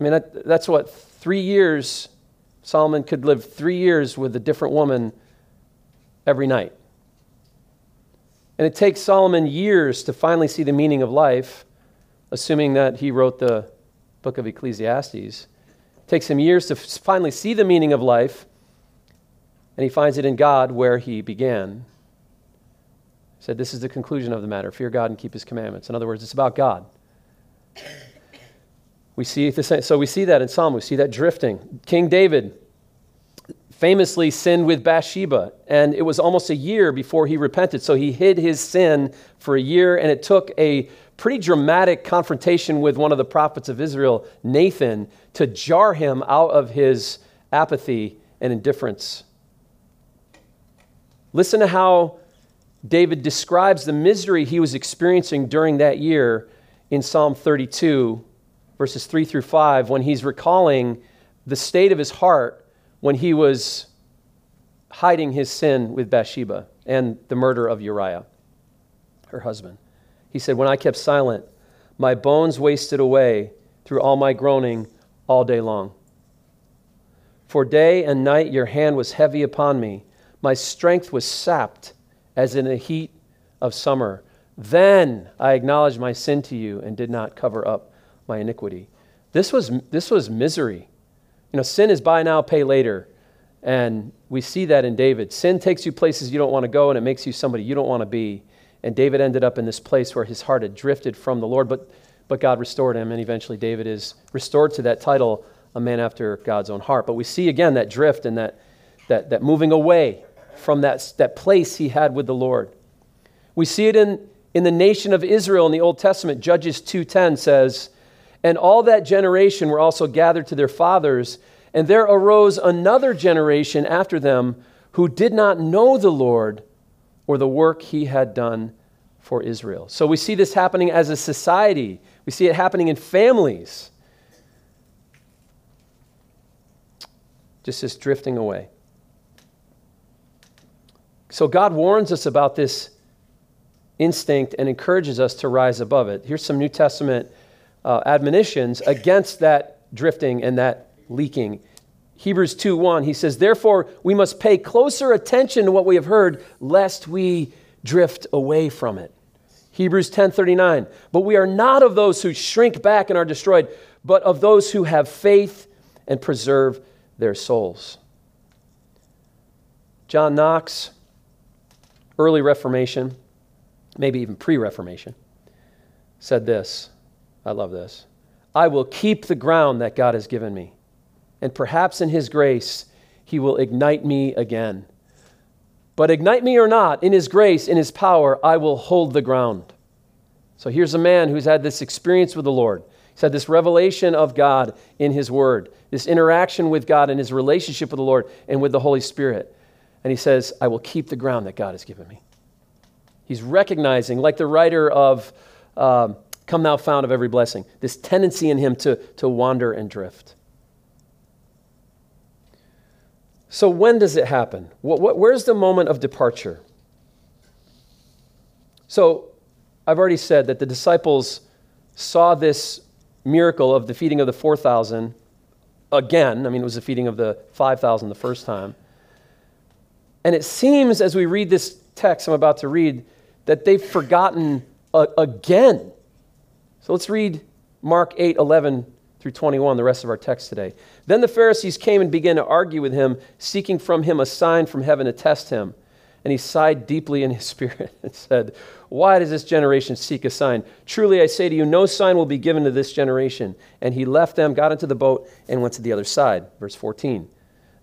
I 0.00 0.02
mean, 0.02 0.12
that, 0.12 0.44
that's 0.44 0.68
what, 0.68 0.90
three 0.90 1.40
years 1.40 2.08
Solomon 2.68 3.02
could 3.02 3.24
live 3.24 3.50
three 3.50 3.78
years 3.78 4.18
with 4.18 4.36
a 4.36 4.38
different 4.38 4.74
woman 4.74 5.14
every 6.26 6.46
night. 6.46 6.74
And 8.58 8.66
it 8.66 8.74
takes 8.74 9.00
Solomon 9.00 9.46
years 9.46 10.02
to 10.02 10.12
finally 10.12 10.48
see 10.48 10.64
the 10.64 10.72
meaning 10.74 11.00
of 11.00 11.10
life, 11.10 11.64
assuming 12.30 12.74
that 12.74 12.98
he 12.98 13.10
wrote 13.10 13.38
the 13.38 13.72
book 14.20 14.36
of 14.36 14.46
Ecclesiastes. 14.46 15.14
It 15.14 16.08
takes 16.08 16.28
him 16.28 16.38
years 16.38 16.66
to 16.66 16.76
finally 16.76 17.30
see 17.30 17.54
the 17.54 17.64
meaning 17.64 17.94
of 17.94 18.02
life, 18.02 18.44
and 19.78 19.84
he 19.84 19.88
finds 19.88 20.18
it 20.18 20.26
in 20.26 20.36
God 20.36 20.70
where 20.70 20.98
he 20.98 21.22
began. 21.22 21.86
Said, 23.48 23.56
This 23.56 23.72
is 23.72 23.80
the 23.80 23.88
conclusion 23.88 24.34
of 24.34 24.42
the 24.42 24.46
matter 24.46 24.70
fear 24.70 24.90
God 24.90 25.10
and 25.10 25.18
keep 25.18 25.32
his 25.32 25.42
commandments. 25.42 25.88
In 25.88 25.94
other 25.94 26.06
words, 26.06 26.22
it's 26.22 26.34
about 26.34 26.54
God. 26.54 26.84
We 29.16 29.24
see 29.24 29.48
the 29.48 29.62
same, 29.62 29.80
so 29.80 29.96
we 29.96 30.04
see 30.04 30.26
that 30.26 30.42
in 30.42 30.48
Psalm. 30.48 30.74
We 30.74 30.82
see 30.82 30.96
that 30.96 31.10
drifting. 31.10 31.80
King 31.86 32.10
David 32.10 32.58
famously 33.70 34.30
sinned 34.30 34.66
with 34.66 34.84
Bathsheba, 34.84 35.54
and 35.66 35.94
it 35.94 36.02
was 36.02 36.18
almost 36.18 36.50
a 36.50 36.54
year 36.54 36.92
before 36.92 37.26
he 37.26 37.38
repented. 37.38 37.80
So 37.80 37.94
he 37.94 38.12
hid 38.12 38.36
his 38.36 38.60
sin 38.60 39.14
for 39.38 39.56
a 39.56 39.60
year, 39.62 39.96
and 39.96 40.10
it 40.10 40.22
took 40.22 40.50
a 40.58 40.90
pretty 41.16 41.38
dramatic 41.38 42.04
confrontation 42.04 42.82
with 42.82 42.98
one 42.98 43.12
of 43.12 43.18
the 43.18 43.24
prophets 43.24 43.70
of 43.70 43.80
Israel, 43.80 44.26
Nathan, 44.42 45.08
to 45.32 45.46
jar 45.46 45.94
him 45.94 46.22
out 46.24 46.50
of 46.50 46.68
his 46.68 47.20
apathy 47.50 48.18
and 48.42 48.52
indifference. 48.52 49.24
Listen 51.32 51.60
to 51.60 51.66
how 51.66 52.18
David 52.86 53.22
describes 53.22 53.84
the 53.84 53.92
misery 53.92 54.44
he 54.44 54.60
was 54.60 54.74
experiencing 54.74 55.48
during 55.48 55.78
that 55.78 55.98
year 55.98 56.48
in 56.90 57.02
Psalm 57.02 57.34
32, 57.34 58.24
verses 58.76 59.06
3 59.06 59.24
through 59.24 59.42
5, 59.42 59.90
when 59.90 60.02
he's 60.02 60.24
recalling 60.24 61.02
the 61.46 61.56
state 61.56 61.92
of 61.92 61.98
his 61.98 62.10
heart 62.10 62.64
when 63.00 63.16
he 63.16 63.34
was 63.34 63.86
hiding 64.90 65.32
his 65.32 65.50
sin 65.50 65.92
with 65.92 66.10
Bathsheba 66.10 66.66
and 66.86 67.18
the 67.28 67.34
murder 67.34 67.66
of 67.66 67.80
Uriah, 67.80 68.24
her 69.28 69.40
husband. 69.40 69.78
He 70.30 70.38
said, 70.38 70.56
When 70.56 70.68
I 70.68 70.76
kept 70.76 70.96
silent, 70.96 71.44
my 71.98 72.14
bones 72.14 72.60
wasted 72.60 73.00
away 73.00 73.52
through 73.84 74.00
all 74.00 74.16
my 74.16 74.32
groaning 74.32 74.86
all 75.26 75.44
day 75.44 75.60
long. 75.60 75.92
For 77.48 77.64
day 77.64 78.04
and 78.04 78.22
night 78.22 78.52
your 78.52 78.66
hand 78.66 78.96
was 78.96 79.12
heavy 79.12 79.42
upon 79.42 79.80
me. 79.80 80.04
My 80.42 80.54
strength 80.54 81.12
was 81.12 81.24
sapped 81.24 81.94
as 82.38 82.54
in 82.54 82.66
the 82.66 82.76
heat 82.76 83.10
of 83.60 83.74
summer. 83.74 84.22
Then 84.56 85.28
I 85.40 85.54
acknowledged 85.54 85.98
my 85.98 86.12
sin 86.12 86.40
to 86.42 86.56
you 86.56 86.78
and 86.80 86.96
did 86.96 87.10
not 87.10 87.34
cover 87.34 87.66
up 87.66 87.92
my 88.28 88.38
iniquity. 88.38 88.88
This 89.32 89.52
was, 89.52 89.72
this 89.90 90.08
was 90.08 90.30
misery. 90.30 90.88
You 91.52 91.56
know, 91.56 91.64
sin 91.64 91.90
is 91.90 92.00
buy 92.00 92.22
now, 92.22 92.40
pay 92.40 92.62
later. 92.62 93.08
And 93.60 94.12
we 94.28 94.40
see 94.40 94.66
that 94.66 94.84
in 94.84 94.94
David. 94.94 95.32
Sin 95.32 95.58
takes 95.58 95.84
you 95.84 95.90
places 95.90 96.30
you 96.30 96.38
don't 96.38 96.52
want 96.52 96.62
to 96.62 96.68
go 96.68 96.90
and 96.90 96.96
it 96.96 97.00
makes 97.00 97.26
you 97.26 97.32
somebody 97.32 97.64
you 97.64 97.74
don't 97.74 97.88
want 97.88 98.02
to 98.02 98.06
be. 98.06 98.44
And 98.84 98.94
David 98.94 99.20
ended 99.20 99.42
up 99.42 99.58
in 99.58 99.66
this 99.66 99.80
place 99.80 100.14
where 100.14 100.24
his 100.24 100.42
heart 100.42 100.62
had 100.62 100.76
drifted 100.76 101.16
from 101.16 101.40
the 101.40 101.48
Lord. 101.48 101.68
But, 101.68 101.90
but 102.28 102.38
God 102.38 102.60
restored 102.60 102.94
him, 102.94 103.10
and 103.10 103.20
eventually 103.20 103.58
David 103.58 103.88
is 103.88 104.14
restored 104.32 104.72
to 104.74 104.82
that 104.82 105.00
title, 105.00 105.44
a 105.74 105.80
man 105.80 105.98
after 105.98 106.36
God's 106.36 106.70
own 106.70 106.78
heart. 106.78 107.04
But 107.04 107.14
we 107.14 107.24
see 107.24 107.48
again 107.48 107.74
that 107.74 107.90
drift 107.90 108.26
and 108.26 108.38
that, 108.38 108.60
that, 109.08 109.30
that 109.30 109.42
moving 109.42 109.72
away 109.72 110.22
from 110.58 110.82
that, 110.82 111.12
that 111.18 111.36
place 111.36 111.76
he 111.76 111.88
had 111.88 112.14
with 112.14 112.26
the 112.26 112.34
Lord. 112.34 112.70
We 113.54 113.64
see 113.64 113.88
it 113.88 113.96
in, 113.96 114.28
in 114.54 114.64
the 114.64 114.70
nation 114.70 115.12
of 115.12 115.24
Israel 115.24 115.66
in 115.66 115.72
the 115.72 115.80
Old 115.80 115.98
Testament. 115.98 116.40
Judges 116.40 116.80
2.10 116.80 117.38
says, 117.38 117.90
And 118.42 118.56
all 118.58 118.82
that 118.84 119.00
generation 119.00 119.68
were 119.68 119.80
also 119.80 120.06
gathered 120.06 120.46
to 120.48 120.54
their 120.54 120.68
fathers, 120.68 121.38
and 121.74 121.88
there 121.88 122.02
arose 122.02 122.58
another 122.58 123.14
generation 123.14 123.86
after 123.86 124.20
them 124.20 124.62
who 124.92 125.08
did 125.08 125.32
not 125.32 125.60
know 125.60 125.98
the 125.98 126.10
Lord 126.10 126.62
or 127.26 127.38
the 127.38 127.48
work 127.48 127.82
he 127.82 128.06
had 128.06 128.34
done 128.34 128.72
for 129.20 129.42
Israel. 129.42 129.88
So 129.88 130.06
we 130.06 130.16
see 130.16 130.34
this 130.34 130.54
happening 130.54 130.90
as 130.90 131.10
a 131.10 131.16
society. 131.16 132.00
We 132.24 132.32
see 132.32 132.46
it 132.46 132.54
happening 132.54 132.88
in 132.88 132.96
families. 132.96 133.90
Just 137.62 137.82
this 137.82 137.96
drifting 137.96 138.38
away. 138.38 138.68
So 141.30 141.46
God 141.48 141.72
warns 141.72 142.12
us 142.12 142.26
about 142.26 142.56
this 142.56 142.90
instinct 143.98 144.54
and 144.58 144.68
encourages 144.68 145.20
us 145.20 145.34
to 145.34 145.48
rise 145.48 145.80
above 145.80 146.08
it. 146.08 146.24
Here's 146.24 146.44
some 146.44 146.58
New 146.58 146.68
Testament 146.68 147.30
uh, 147.84 148.02
admonitions 148.06 148.80
against 148.82 149.40
that 149.40 149.78
drifting 149.94 150.42
and 150.42 150.58
that 150.58 150.90
leaking. 151.08 151.60
Hebrews 152.16 152.54
2 152.54 152.76
1, 152.76 153.04
he 153.04 153.12
says, 153.12 153.38
Therefore, 153.38 153.88
we 154.02 154.14
must 154.14 154.40
pay 154.40 154.58
closer 154.58 155.12
attention 155.12 155.66
to 155.66 155.72
what 155.72 155.86
we 155.86 155.94
have 155.94 156.06
heard, 156.06 156.44
lest 156.60 157.06
we 157.06 157.52
drift 157.84 158.26
away 158.32 158.68
from 158.68 158.98
it. 158.98 159.14
Hebrews 159.78 160.10
10:39. 160.10 160.88
But 161.12 161.20
we 161.20 161.36
are 161.36 161.46
not 161.46 161.84
of 161.84 161.94
those 161.94 162.22
who 162.22 162.34
shrink 162.34 162.82
back 162.82 163.10
and 163.10 163.16
are 163.16 163.24
destroyed, 163.24 163.68
but 164.04 164.24
of 164.24 164.40
those 164.40 164.72
who 164.72 164.82
have 164.82 165.08
faith 165.08 165.68
and 166.08 166.20
preserve 166.20 166.80
their 167.16 167.34
souls. 167.36 167.98
John 170.08 170.34
Knox, 170.34 170.90
early 172.18 172.42
Reformation, 172.42 173.16
maybe 173.96 174.20
even 174.20 174.36
pre-Reformation, 174.36 175.14
said 176.18 176.46
this. 176.46 176.90
I 177.44 177.52
love 177.52 177.70
this. 177.70 178.06
I 178.54 178.68
will 178.68 178.84
keep 178.84 179.26
the 179.26 179.34
ground 179.34 179.80
that 179.80 179.96
God 179.96 180.14
has 180.14 180.26
given 180.26 180.52
me, 180.52 180.72
and 181.40 181.54
perhaps 181.54 182.00
in 182.00 182.08
his 182.08 182.28
grace 182.28 182.86
he 183.24 183.38
will 183.38 183.58
ignite 183.58 184.04
me 184.06 184.34
again. 184.34 184.86
But 185.98 186.12
ignite 186.12 186.44
me 186.44 186.56
or 186.56 186.68
not, 186.68 187.02
in 187.02 187.12
His 187.12 187.26
grace, 187.26 187.66
in 187.66 187.76
His 187.76 187.90
power, 187.90 188.38
I 188.46 188.56
will 188.56 188.76
hold 188.76 189.12
the 189.12 189.20
ground. 189.20 189.64
So 190.56 190.70
here's 190.70 190.94
a 190.94 190.98
man 190.98 191.28
who's 191.28 191.44
had 191.44 191.62
this 191.62 191.82
experience 191.82 192.36
with 192.36 192.44
the 192.44 192.52
Lord. 192.52 192.84
He's 193.10 193.20
had 193.20 193.32
this 193.32 193.48
revelation 193.48 194.14
of 194.14 194.36
God 194.36 194.78
in 195.00 195.12
His 195.12 195.28
Word, 195.28 195.70
this 195.90 196.06
interaction 196.06 196.70
with 196.70 196.86
God 196.86 197.10
and 197.10 197.18
his 197.18 197.32
relationship 197.32 197.90
with 197.90 197.98
the 197.98 198.04
Lord 198.04 198.30
and 198.46 198.62
with 198.62 198.70
the 198.70 198.78
Holy 198.78 199.00
Spirit. 199.00 199.54
And 200.04 200.10
he 200.10 200.16
says, 200.16 200.52
I 200.60 200.68
will 200.68 200.78
keep 200.78 201.08
the 201.08 201.16
ground 201.16 201.46
that 201.46 201.56
God 201.56 201.72
has 201.72 201.84
given 201.84 202.06
me. 202.08 202.20
He's 203.24 203.42
recognizing, 203.42 204.18
like 204.18 204.36
the 204.36 204.46
writer 204.46 204.90
of 204.90 205.32
um, 205.76 206.16
Come 206.46 206.62
Thou 206.62 206.76
Fount 206.76 207.04
of 207.04 207.12
Every 207.12 207.28
Blessing, 207.28 207.64
this 207.80 207.96
tendency 207.96 208.48
in 208.50 208.58
him 208.58 208.74
to, 208.76 208.96
to 209.16 209.28
wander 209.28 209.72
and 209.72 209.90
drift. 209.90 210.34
So, 213.50 213.68
when 213.68 213.98
does 213.98 214.16
it 214.16 214.26
happen? 214.26 214.70
What, 214.82 215.00
what, 215.00 215.18
where's 215.18 215.44
the 215.44 215.54
moment 215.54 215.88
of 215.88 216.00
departure? 216.00 216.60
So, 218.86 219.30
I've 219.86 219.98
already 219.98 220.18
said 220.18 220.46
that 220.48 220.58
the 220.58 220.66
disciples 220.66 221.40
saw 221.94 222.34
this 222.34 222.80
miracle 223.24 223.74
of 223.74 223.86
the 223.86 223.94
feeding 223.94 224.20
of 224.20 224.26
the 224.26 224.32
4,000 224.32 225.14
again. 225.92 226.46
I 226.46 226.50
mean, 226.50 226.60
it 226.60 226.64
was 226.64 226.74
the 226.74 226.80
feeding 226.80 227.06
of 227.06 227.16
the 227.16 227.38
5,000 227.52 228.08
the 228.08 228.14
first 228.14 228.46
time. 228.46 228.74
And 230.24 230.34
it 230.34 230.44
seems, 230.44 231.00
as 231.00 231.14
we 231.14 231.26
read 231.26 231.50
this 231.50 231.78
text 231.94 232.28
I'm 232.28 232.34
about 232.34 232.58
to 232.58 232.68
read, 232.68 233.04
that 233.46 233.64
they've 233.64 233.82
forgotten 233.82 234.64
uh, 234.92 235.06
again. 235.16 235.92
So 236.80 236.92
let's 236.92 237.08
read 237.08 237.40
Mark 237.82 238.14
8 238.16 238.36
11 238.36 238.86
through 239.20 239.32
21, 239.32 239.76
the 239.76 239.84
rest 239.84 240.04
of 240.04 240.10
our 240.10 240.16
text 240.16 240.48
today. 240.48 240.74
Then 241.06 241.20
the 241.20 241.28
Pharisees 241.28 241.76
came 241.76 242.00
and 242.00 242.10
began 242.10 242.36
to 242.36 242.44
argue 242.44 242.80
with 242.80 242.92
him, 242.92 243.18
seeking 243.38 243.78
from 243.78 244.04
him 244.04 244.20
a 244.20 244.26
sign 244.26 244.66
from 244.66 244.82
heaven 244.82 245.06
to 245.06 245.12
test 245.12 245.50
him. 245.50 245.74
And 246.24 246.32
he 246.32 246.38
sighed 246.38 246.86
deeply 246.86 247.22
in 247.22 247.30
his 247.30 247.44
spirit 247.46 247.96
and 248.02 248.14
said, 248.14 248.54
Why 248.88 249.18
does 249.18 249.30
this 249.30 249.44
generation 249.44 249.96
seek 249.96 250.24
a 250.24 250.30
sign? 250.30 250.64
Truly 250.86 251.20
I 251.20 251.26
say 251.26 251.48
to 251.48 251.54
you, 251.54 251.64
no 251.64 251.86
sign 251.86 252.16
will 252.16 252.26
be 252.26 252.38
given 252.38 252.64
to 252.64 252.70
this 252.70 252.92
generation. 252.92 253.54
And 253.80 253.94
he 253.94 254.04
left 254.04 254.36
them, 254.36 254.54
got 254.54 254.72
into 254.72 254.86
the 254.86 254.94
boat, 254.94 255.28
and 255.48 255.62
went 255.62 255.74
to 255.74 255.82
the 255.82 255.92
other 255.92 256.04
side. 256.04 256.46
Verse 256.60 256.74
14. 256.74 257.28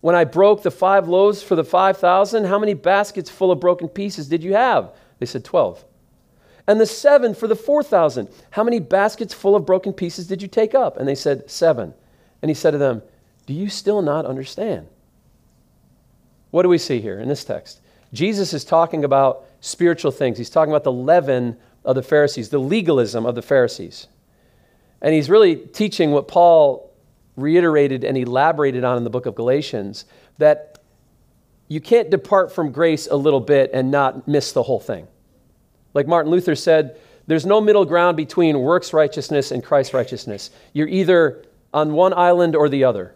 When 0.00 0.14
I 0.14 0.24
broke 0.24 0.62
the 0.62 0.70
five 0.70 1.08
loaves 1.08 1.42
for 1.42 1.56
the 1.56 1.64
5,000, 1.64 2.44
how 2.44 2.58
many 2.58 2.74
baskets 2.74 3.30
full 3.30 3.50
of 3.50 3.58
broken 3.58 3.88
pieces 3.88 4.28
did 4.28 4.44
you 4.44 4.54
have? 4.54 4.92
They 5.18 5.26
said, 5.26 5.44
12 5.44 5.84
and 6.68 6.78
the 6.78 6.86
seven 6.86 7.34
for 7.34 7.48
the 7.48 7.56
4,000. 7.56 8.28
How 8.50 8.62
many 8.62 8.78
baskets 8.78 9.32
full 9.32 9.56
of 9.56 9.64
broken 9.64 9.94
pieces 9.94 10.26
did 10.26 10.42
you 10.42 10.48
take 10.48 10.74
up? 10.74 10.98
And 10.98 11.08
they 11.08 11.14
said, 11.14 11.50
Seven. 11.50 11.94
And 12.42 12.50
he 12.50 12.54
said 12.54 12.72
to 12.72 12.78
them, 12.78 13.02
Do 13.46 13.54
you 13.54 13.70
still 13.70 14.02
not 14.02 14.26
understand? 14.26 14.86
What 16.50 16.62
do 16.62 16.68
we 16.68 16.78
see 16.78 17.00
here 17.00 17.18
in 17.18 17.26
this 17.26 17.42
text? 17.42 17.80
Jesus 18.12 18.52
is 18.52 18.64
talking 18.64 19.02
about 19.02 19.46
spiritual 19.60 20.12
things. 20.12 20.36
He's 20.36 20.50
talking 20.50 20.70
about 20.70 20.84
the 20.84 20.92
leaven 20.92 21.56
of 21.84 21.94
the 21.94 22.02
Pharisees, 22.02 22.50
the 22.50 22.58
legalism 22.58 23.24
of 23.24 23.34
the 23.34 23.42
Pharisees. 23.42 24.06
And 25.00 25.14
he's 25.14 25.30
really 25.30 25.56
teaching 25.56 26.10
what 26.10 26.28
Paul 26.28 26.87
reiterated 27.38 28.04
and 28.04 28.16
elaborated 28.16 28.84
on 28.84 28.96
in 28.96 29.04
the 29.04 29.10
book 29.10 29.26
of 29.26 29.34
Galatians 29.34 30.04
that 30.38 30.78
you 31.68 31.80
can't 31.80 32.10
depart 32.10 32.52
from 32.52 32.72
grace 32.72 33.06
a 33.06 33.16
little 33.16 33.40
bit 33.40 33.70
and 33.72 33.90
not 33.90 34.26
miss 34.26 34.52
the 34.52 34.62
whole 34.62 34.80
thing. 34.80 35.06
Like 35.94 36.06
Martin 36.06 36.30
Luther 36.30 36.54
said, 36.54 36.98
there's 37.26 37.44
no 37.44 37.60
middle 37.60 37.84
ground 37.84 38.16
between 38.16 38.58
works 38.60 38.92
righteousness 38.92 39.50
and 39.50 39.62
Christ 39.62 39.92
righteousness. 39.92 40.50
You're 40.72 40.88
either 40.88 41.44
on 41.74 41.92
one 41.92 42.14
island 42.14 42.56
or 42.56 42.68
the 42.68 42.84
other. 42.84 43.14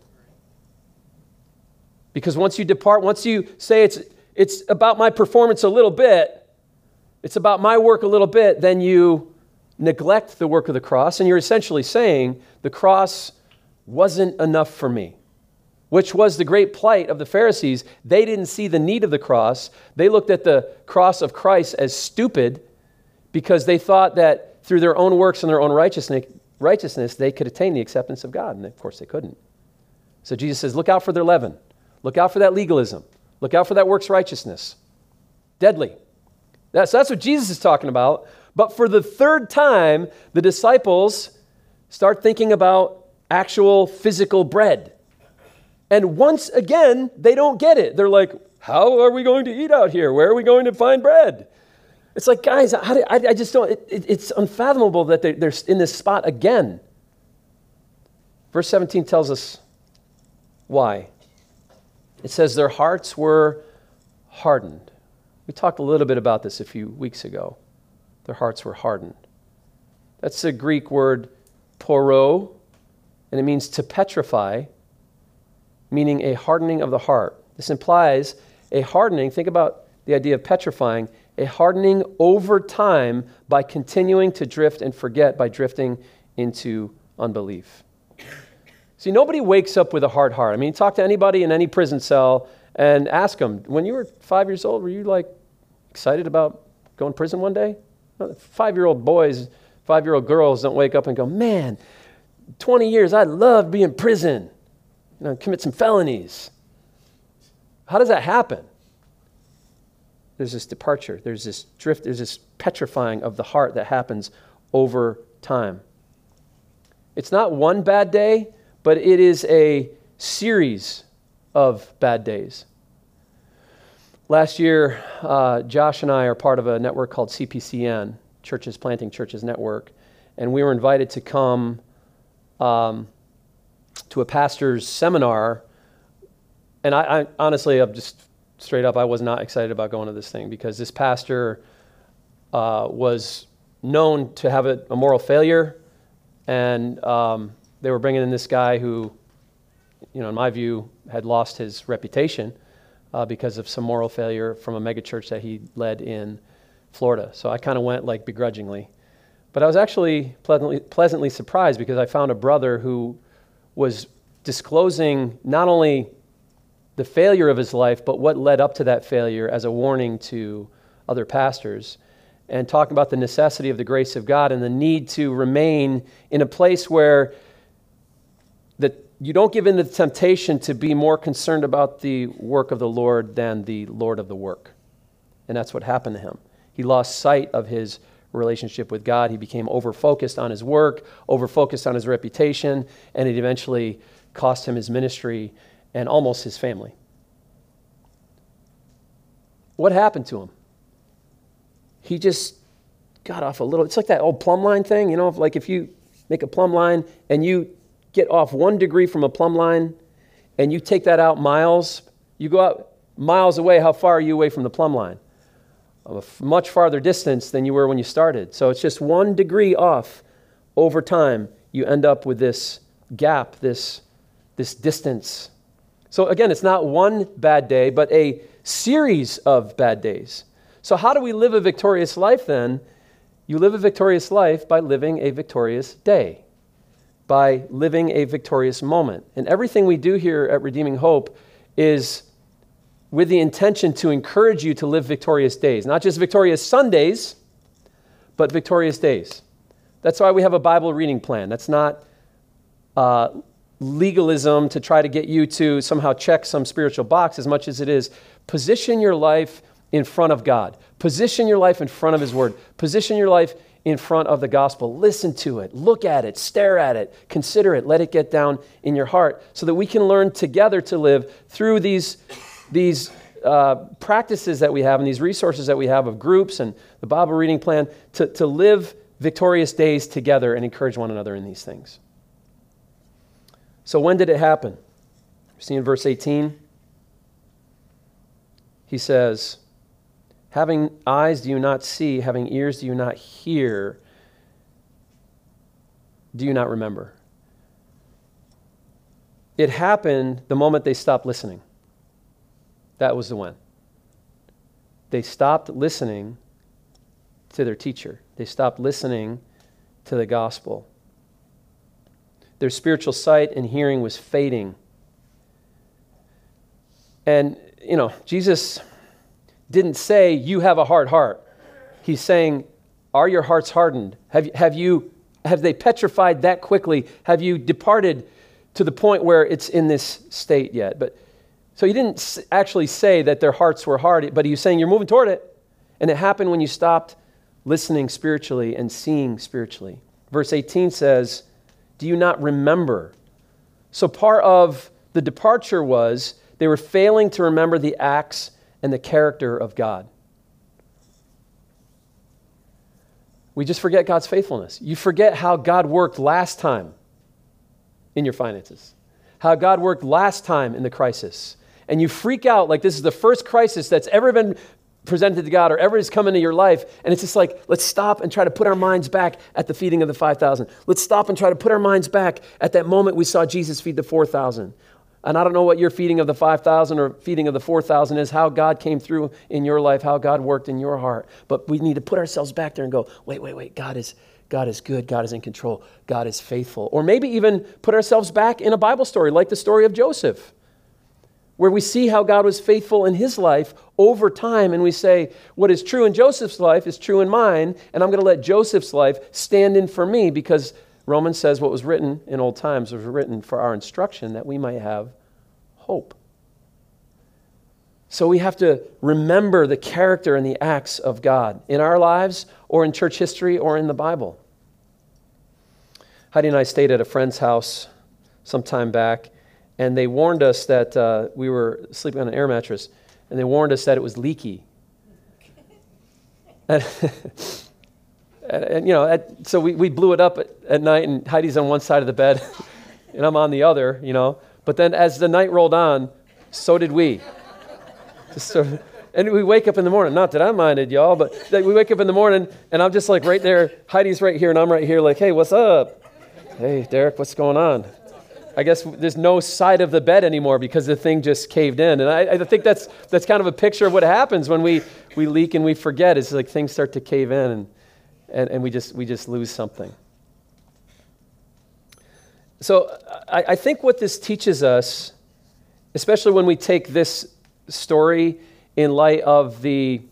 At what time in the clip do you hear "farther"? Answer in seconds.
216.71-217.01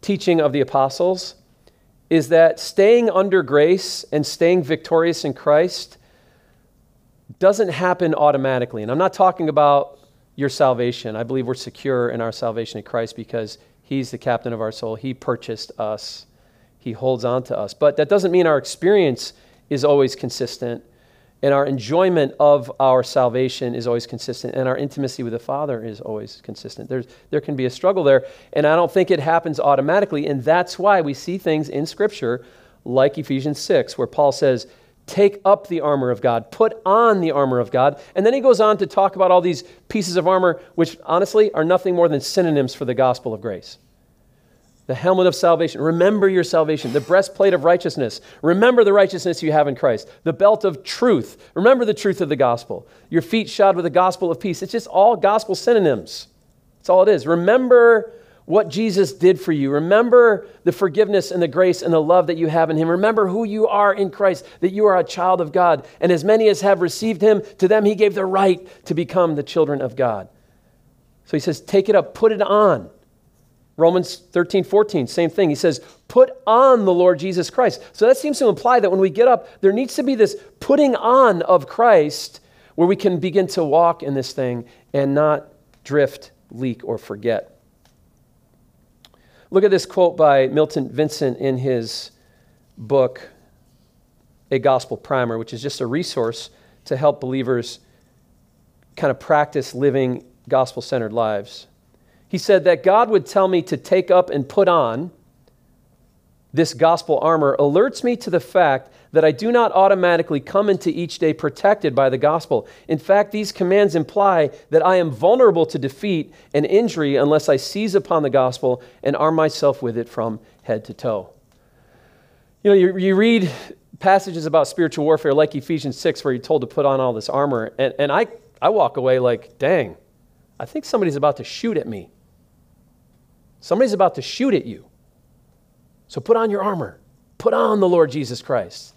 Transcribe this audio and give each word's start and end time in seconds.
teaching 0.00 0.40
of 0.40 0.52
the 0.52 0.60
apostles, 0.60 1.36
is 2.08 2.28
that 2.30 2.58
staying 2.58 3.08
under 3.08 3.42
grace 3.42 4.04
and 4.10 4.26
staying 4.26 4.64
victorious 4.64 5.24
in 5.24 5.32
Christ 5.32 5.96
doesn't 7.40 7.70
happen 7.70 8.14
automatically. 8.14 8.82
And 8.82 8.90
I'm 8.92 8.98
not 8.98 9.12
talking 9.12 9.48
about 9.48 9.98
your 10.36 10.48
salvation. 10.48 11.16
I 11.16 11.24
believe 11.24 11.46
we're 11.46 11.54
secure 11.54 12.10
in 12.10 12.20
our 12.20 12.30
salvation 12.32 12.78
in 12.78 12.84
Christ 12.84 13.16
because 13.16 13.58
He's 13.82 14.12
the 14.12 14.18
captain 14.18 14.52
of 14.52 14.60
our 14.60 14.70
soul. 14.70 14.94
He 14.94 15.12
purchased 15.12 15.72
us, 15.76 16.26
He 16.78 16.92
holds 16.92 17.24
on 17.24 17.42
to 17.44 17.58
us. 17.58 17.74
But 17.74 17.96
that 17.96 18.08
doesn't 18.08 18.30
mean 18.30 18.46
our 18.46 18.58
experience 18.58 19.32
is 19.68 19.84
always 19.84 20.14
consistent 20.14 20.84
and 21.42 21.54
our 21.54 21.64
enjoyment 21.64 22.34
of 22.38 22.70
our 22.80 23.02
salvation 23.02 23.74
is 23.74 23.86
always 23.86 24.06
consistent, 24.06 24.54
and 24.54 24.68
our 24.68 24.76
intimacy 24.76 25.22
with 25.22 25.32
the 25.32 25.38
Father 25.38 25.82
is 25.82 26.00
always 26.00 26.40
consistent. 26.42 26.88
There's, 26.88 27.06
there 27.30 27.40
can 27.40 27.56
be 27.56 27.64
a 27.64 27.70
struggle 27.70 28.04
there, 28.04 28.26
and 28.52 28.66
I 28.66 28.76
don't 28.76 28.92
think 28.92 29.10
it 29.10 29.20
happens 29.20 29.58
automatically, 29.58 30.26
and 30.26 30.44
that's 30.44 30.78
why 30.78 31.00
we 31.00 31.14
see 31.14 31.38
things 31.38 31.68
in 31.68 31.86
Scripture 31.86 32.44
like 32.84 33.16
Ephesians 33.16 33.58
6, 33.58 33.96
where 33.96 34.06
Paul 34.06 34.32
says, 34.32 34.66
Take 35.10 35.40
up 35.44 35.66
the 35.66 35.80
armor 35.80 36.12
of 36.12 36.20
God, 36.20 36.52
put 36.52 36.80
on 36.86 37.20
the 37.20 37.32
armor 37.32 37.58
of 37.58 37.72
God. 37.72 38.00
And 38.14 38.24
then 38.24 38.32
he 38.32 38.38
goes 38.38 38.60
on 38.60 38.78
to 38.78 38.86
talk 38.86 39.16
about 39.16 39.32
all 39.32 39.40
these 39.40 39.64
pieces 39.88 40.14
of 40.14 40.28
armor, 40.28 40.60
which 40.76 40.96
honestly 41.04 41.50
are 41.52 41.64
nothing 41.64 41.96
more 41.96 42.08
than 42.08 42.20
synonyms 42.20 42.76
for 42.76 42.84
the 42.84 42.94
gospel 42.94 43.34
of 43.34 43.40
grace 43.40 43.78
the 44.86 44.94
helmet 44.94 45.26
of 45.26 45.34
salvation. 45.36 45.80
Remember 45.80 46.28
your 46.28 46.42
salvation, 46.42 46.92
the 46.92 47.00
breastplate 47.00 47.54
of 47.54 47.62
righteousness. 47.62 48.20
Remember 48.42 48.82
the 48.82 48.92
righteousness 48.92 49.40
you 49.40 49.50
have 49.52 49.68
in 49.68 49.76
Christ, 49.76 50.08
the 50.24 50.32
belt 50.32 50.64
of 50.64 50.82
truth. 50.82 51.50
Remember 51.54 51.84
the 51.84 51.94
truth 51.94 52.20
of 52.20 52.28
the 52.28 52.34
gospel. 52.36 52.88
Your 53.08 53.22
feet 53.22 53.48
shod 53.48 53.74
with 53.76 53.84
the 53.84 53.90
gospel 53.90 54.30
of 54.30 54.40
peace. 54.40 54.62
It's 54.62 54.72
just 54.72 54.88
all 54.88 55.14
gospel 55.16 55.54
synonyms. 55.54 56.26
That's 56.78 56.88
all 56.88 57.02
it 57.02 57.08
is. 57.08 57.24
Remember 57.26 58.12
what 58.50 58.68
Jesus 58.68 59.12
did 59.12 59.40
for 59.40 59.52
you. 59.52 59.70
Remember 59.70 60.48
the 60.64 60.72
forgiveness 60.72 61.30
and 61.30 61.40
the 61.40 61.48
grace 61.48 61.82
and 61.82 61.92
the 61.92 62.02
love 62.02 62.26
that 62.26 62.36
you 62.36 62.48
have 62.48 62.68
in 62.68 62.76
Him. 62.76 62.88
Remember 62.88 63.28
who 63.28 63.44
you 63.44 63.68
are 63.68 63.94
in 63.94 64.10
Christ, 64.10 64.44
that 64.58 64.72
you 64.72 64.86
are 64.86 64.98
a 64.98 65.04
child 65.04 65.40
of 65.40 65.52
God. 65.52 65.86
And 66.00 66.10
as 66.10 66.24
many 66.24 66.48
as 66.48 66.60
have 66.60 66.80
received 66.80 67.22
Him, 67.22 67.42
to 67.58 67.68
them 67.68 67.84
He 67.84 67.94
gave 67.94 68.14
the 68.14 68.26
right 68.26 68.84
to 68.86 68.94
become 68.94 69.36
the 69.36 69.44
children 69.44 69.80
of 69.80 69.94
God. 69.94 70.28
So 71.26 71.36
He 71.36 71.40
says, 71.40 71.60
take 71.60 71.88
it 71.88 71.94
up, 71.94 72.12
put 72.12 72.32
it 72.32 72.42
on. 72.42 72.90
Romans 73.76 74.16
13, 74.16 74.64
14, 74.64 75.06
same 75.06 75.30
thing. 75.30 75.48
He 75.48 75.54
says, 75.54 75.80
put 76.08 76.30
on 76.44 76.84
the 76.84 76.92
Lord 76.92 77.20
Jesus 77.20 77.50
Christ. 77.50 77.80
So 77.92 78.06
that 78.08 78.18
seems 78.18 78.38
to 78.40 78.48
imply 78.48 78.80
that 78.80 78.90
when 78.90 79.00
we 79.00 79.10
get 79.10 79.28
up, 79.28 79.48
there 79.62 79.72
needs 79.72 79.94
to 79.94 80.02
be 80.02 80.16
this 80.16 80.36
putting 80.58 80.96
on 80.96 81.40
of 81.42 81.66
Christ 81.68 82.40
where 82.74 82.88
we 82.88 82.96
can 82.96 83.20
begin 83.20 83.46
to 83.46 83.64
walk 83.64 84.02
in 84.02 84.14
this 84.14 84.32
thing 84.32 84.66
and 84.92 85.14
not 85.14 85.48
drift, 85.84 86.32
leak, 86.50 86.82
or 86.84 86.98
forget. 86.98 87.49
Look 89.52 89.64
at 89.64 89.72
this 89.72 89.84
quote 89.84 90.16
by 90.16 90.46
Milton 90.46 90.88
Vincent 90.88 91.38
in 91.38 91.58
his 91.58 92.12
book, 92.78 93.30
A 94.52 94.60
Gospel 94.60 94.96
Primer, 94.96 95.38
which 95.38 95.52
is 95.52 95.60
just 95.60 95.80
a 95.80 95.86
resource 95.86 96.50
to 96.84 96.96
help 96.96 97.20
believers 97.20 97.80
kind 98.96 99.10
of 99.10 99.18
practice 99.18 99.74
living 99.74 100.24
gospel 100.48 100.82
centered 100.82 101.12
lives. 101.12 101.66
He 102.28 102.38
said 102.38 102.62
that 102.64 102.84
God 102.84 103.10
would 103.10 103.26
tell 103.26 103.48
me 103.48 103.60
to 103.62 103.76
take 103.76 104.10
up 104.10 104.30
and 104.30 104.48
put 104.48 104.68
on 104.68 105.10
this 106.52 106.72
gospel 106.72 107.18
armor 107.20 107.56
alerts 107.58 108.04
me 108.04 108.16
to 108.18 108.30
the 108.30 108.40
fact 108.40 108.92
that 109.12 109.24
I 109.24 109.32
do 109.32 109.50
not 109.50 109.72
automatically 109.72 110.40
come 110.40 110.70
into 110.70 110.90
each 110.90 111.18
day 111.18 111.32
protected 111.32 111.94
by 111.94 112.10
the 112.10 112.18
gospel. 112.18 112.66
In 112.88 112.98
fact, 112.98 113.32
these 113.32 113.52
commands 113.52 113.94
imply 113.94 114.50
that 114.70 114.84
I 114.84 114.96
am 114.96 115.10
vulnerable 115.10 115.66
to 115.66 115.78
defeat 115.78 116.32
and 116.54 116.64
injury 116.64 117.16
unless 117.16 117.48
I 117.48 117.56
seize 117.56 117.94
upon 117.94 118.22
the 118.22 118.30
gospel 118.30 118.82
and 119.02 119.16
arm 119.16 119.34
myself 119.34 119.82
with 119.82 119.96
it 119.98 120.08
from 120.08 120.40
head 120.62 120.84
to 120.86 120.94
toe. 120.94 121.30
You 122.62 122.70
know, 122.70 122.76
you, 122.76 122.96
you 122.98 123.16
read 123.16 123.50
passages 123.98 124.46
about 124.46 124.68
spiritual 124.68 125.04
warfare 125.04 125.32
like 125.32 125.54
Ephesians 125.54 125.98
6, 125.98 126.24
where 126.24 126.32
you're 126.32 126.42
told 126.42 126.60
to 126.60 126.66
put 126.66 126.86
on 126.86 127.00
all 127.00 127.12
this 127.12 127.28
armor, 127.28 127.72
and, 127.78 127.94
and 127.98 128.12
I, 128.12 128.26
I 128.60 128.68
walk 128.68 128.96
away 128.96 129.18
like, 129.18 129.58
dang, 129.58 129.96
I 130.58 130.66
think 130.66 130.84
somebody's 130.84 131.16
about 131.16 131.38
to 131.38 131.44
shoot 131.44 131.76
at 131.76 131.86
me. 131.86 132.10
Somebody's 133.60 133.92
about 133.92 134.14
to 134.14 134.22
shoot 134.22 134.54
at 134.54 134.66
you. 134.66 134.86
So 136.08 136.20
put 136.20 136.36
on 136.36 136.50
your 136.50 136.62
armor. 136.62 136.98
Put 137.38 137.54
on 137.54 137.80
the 137.80 137.88
Lord 137.88 138.10
Jesus 138.10 138.42
Christ. 138.42 138.94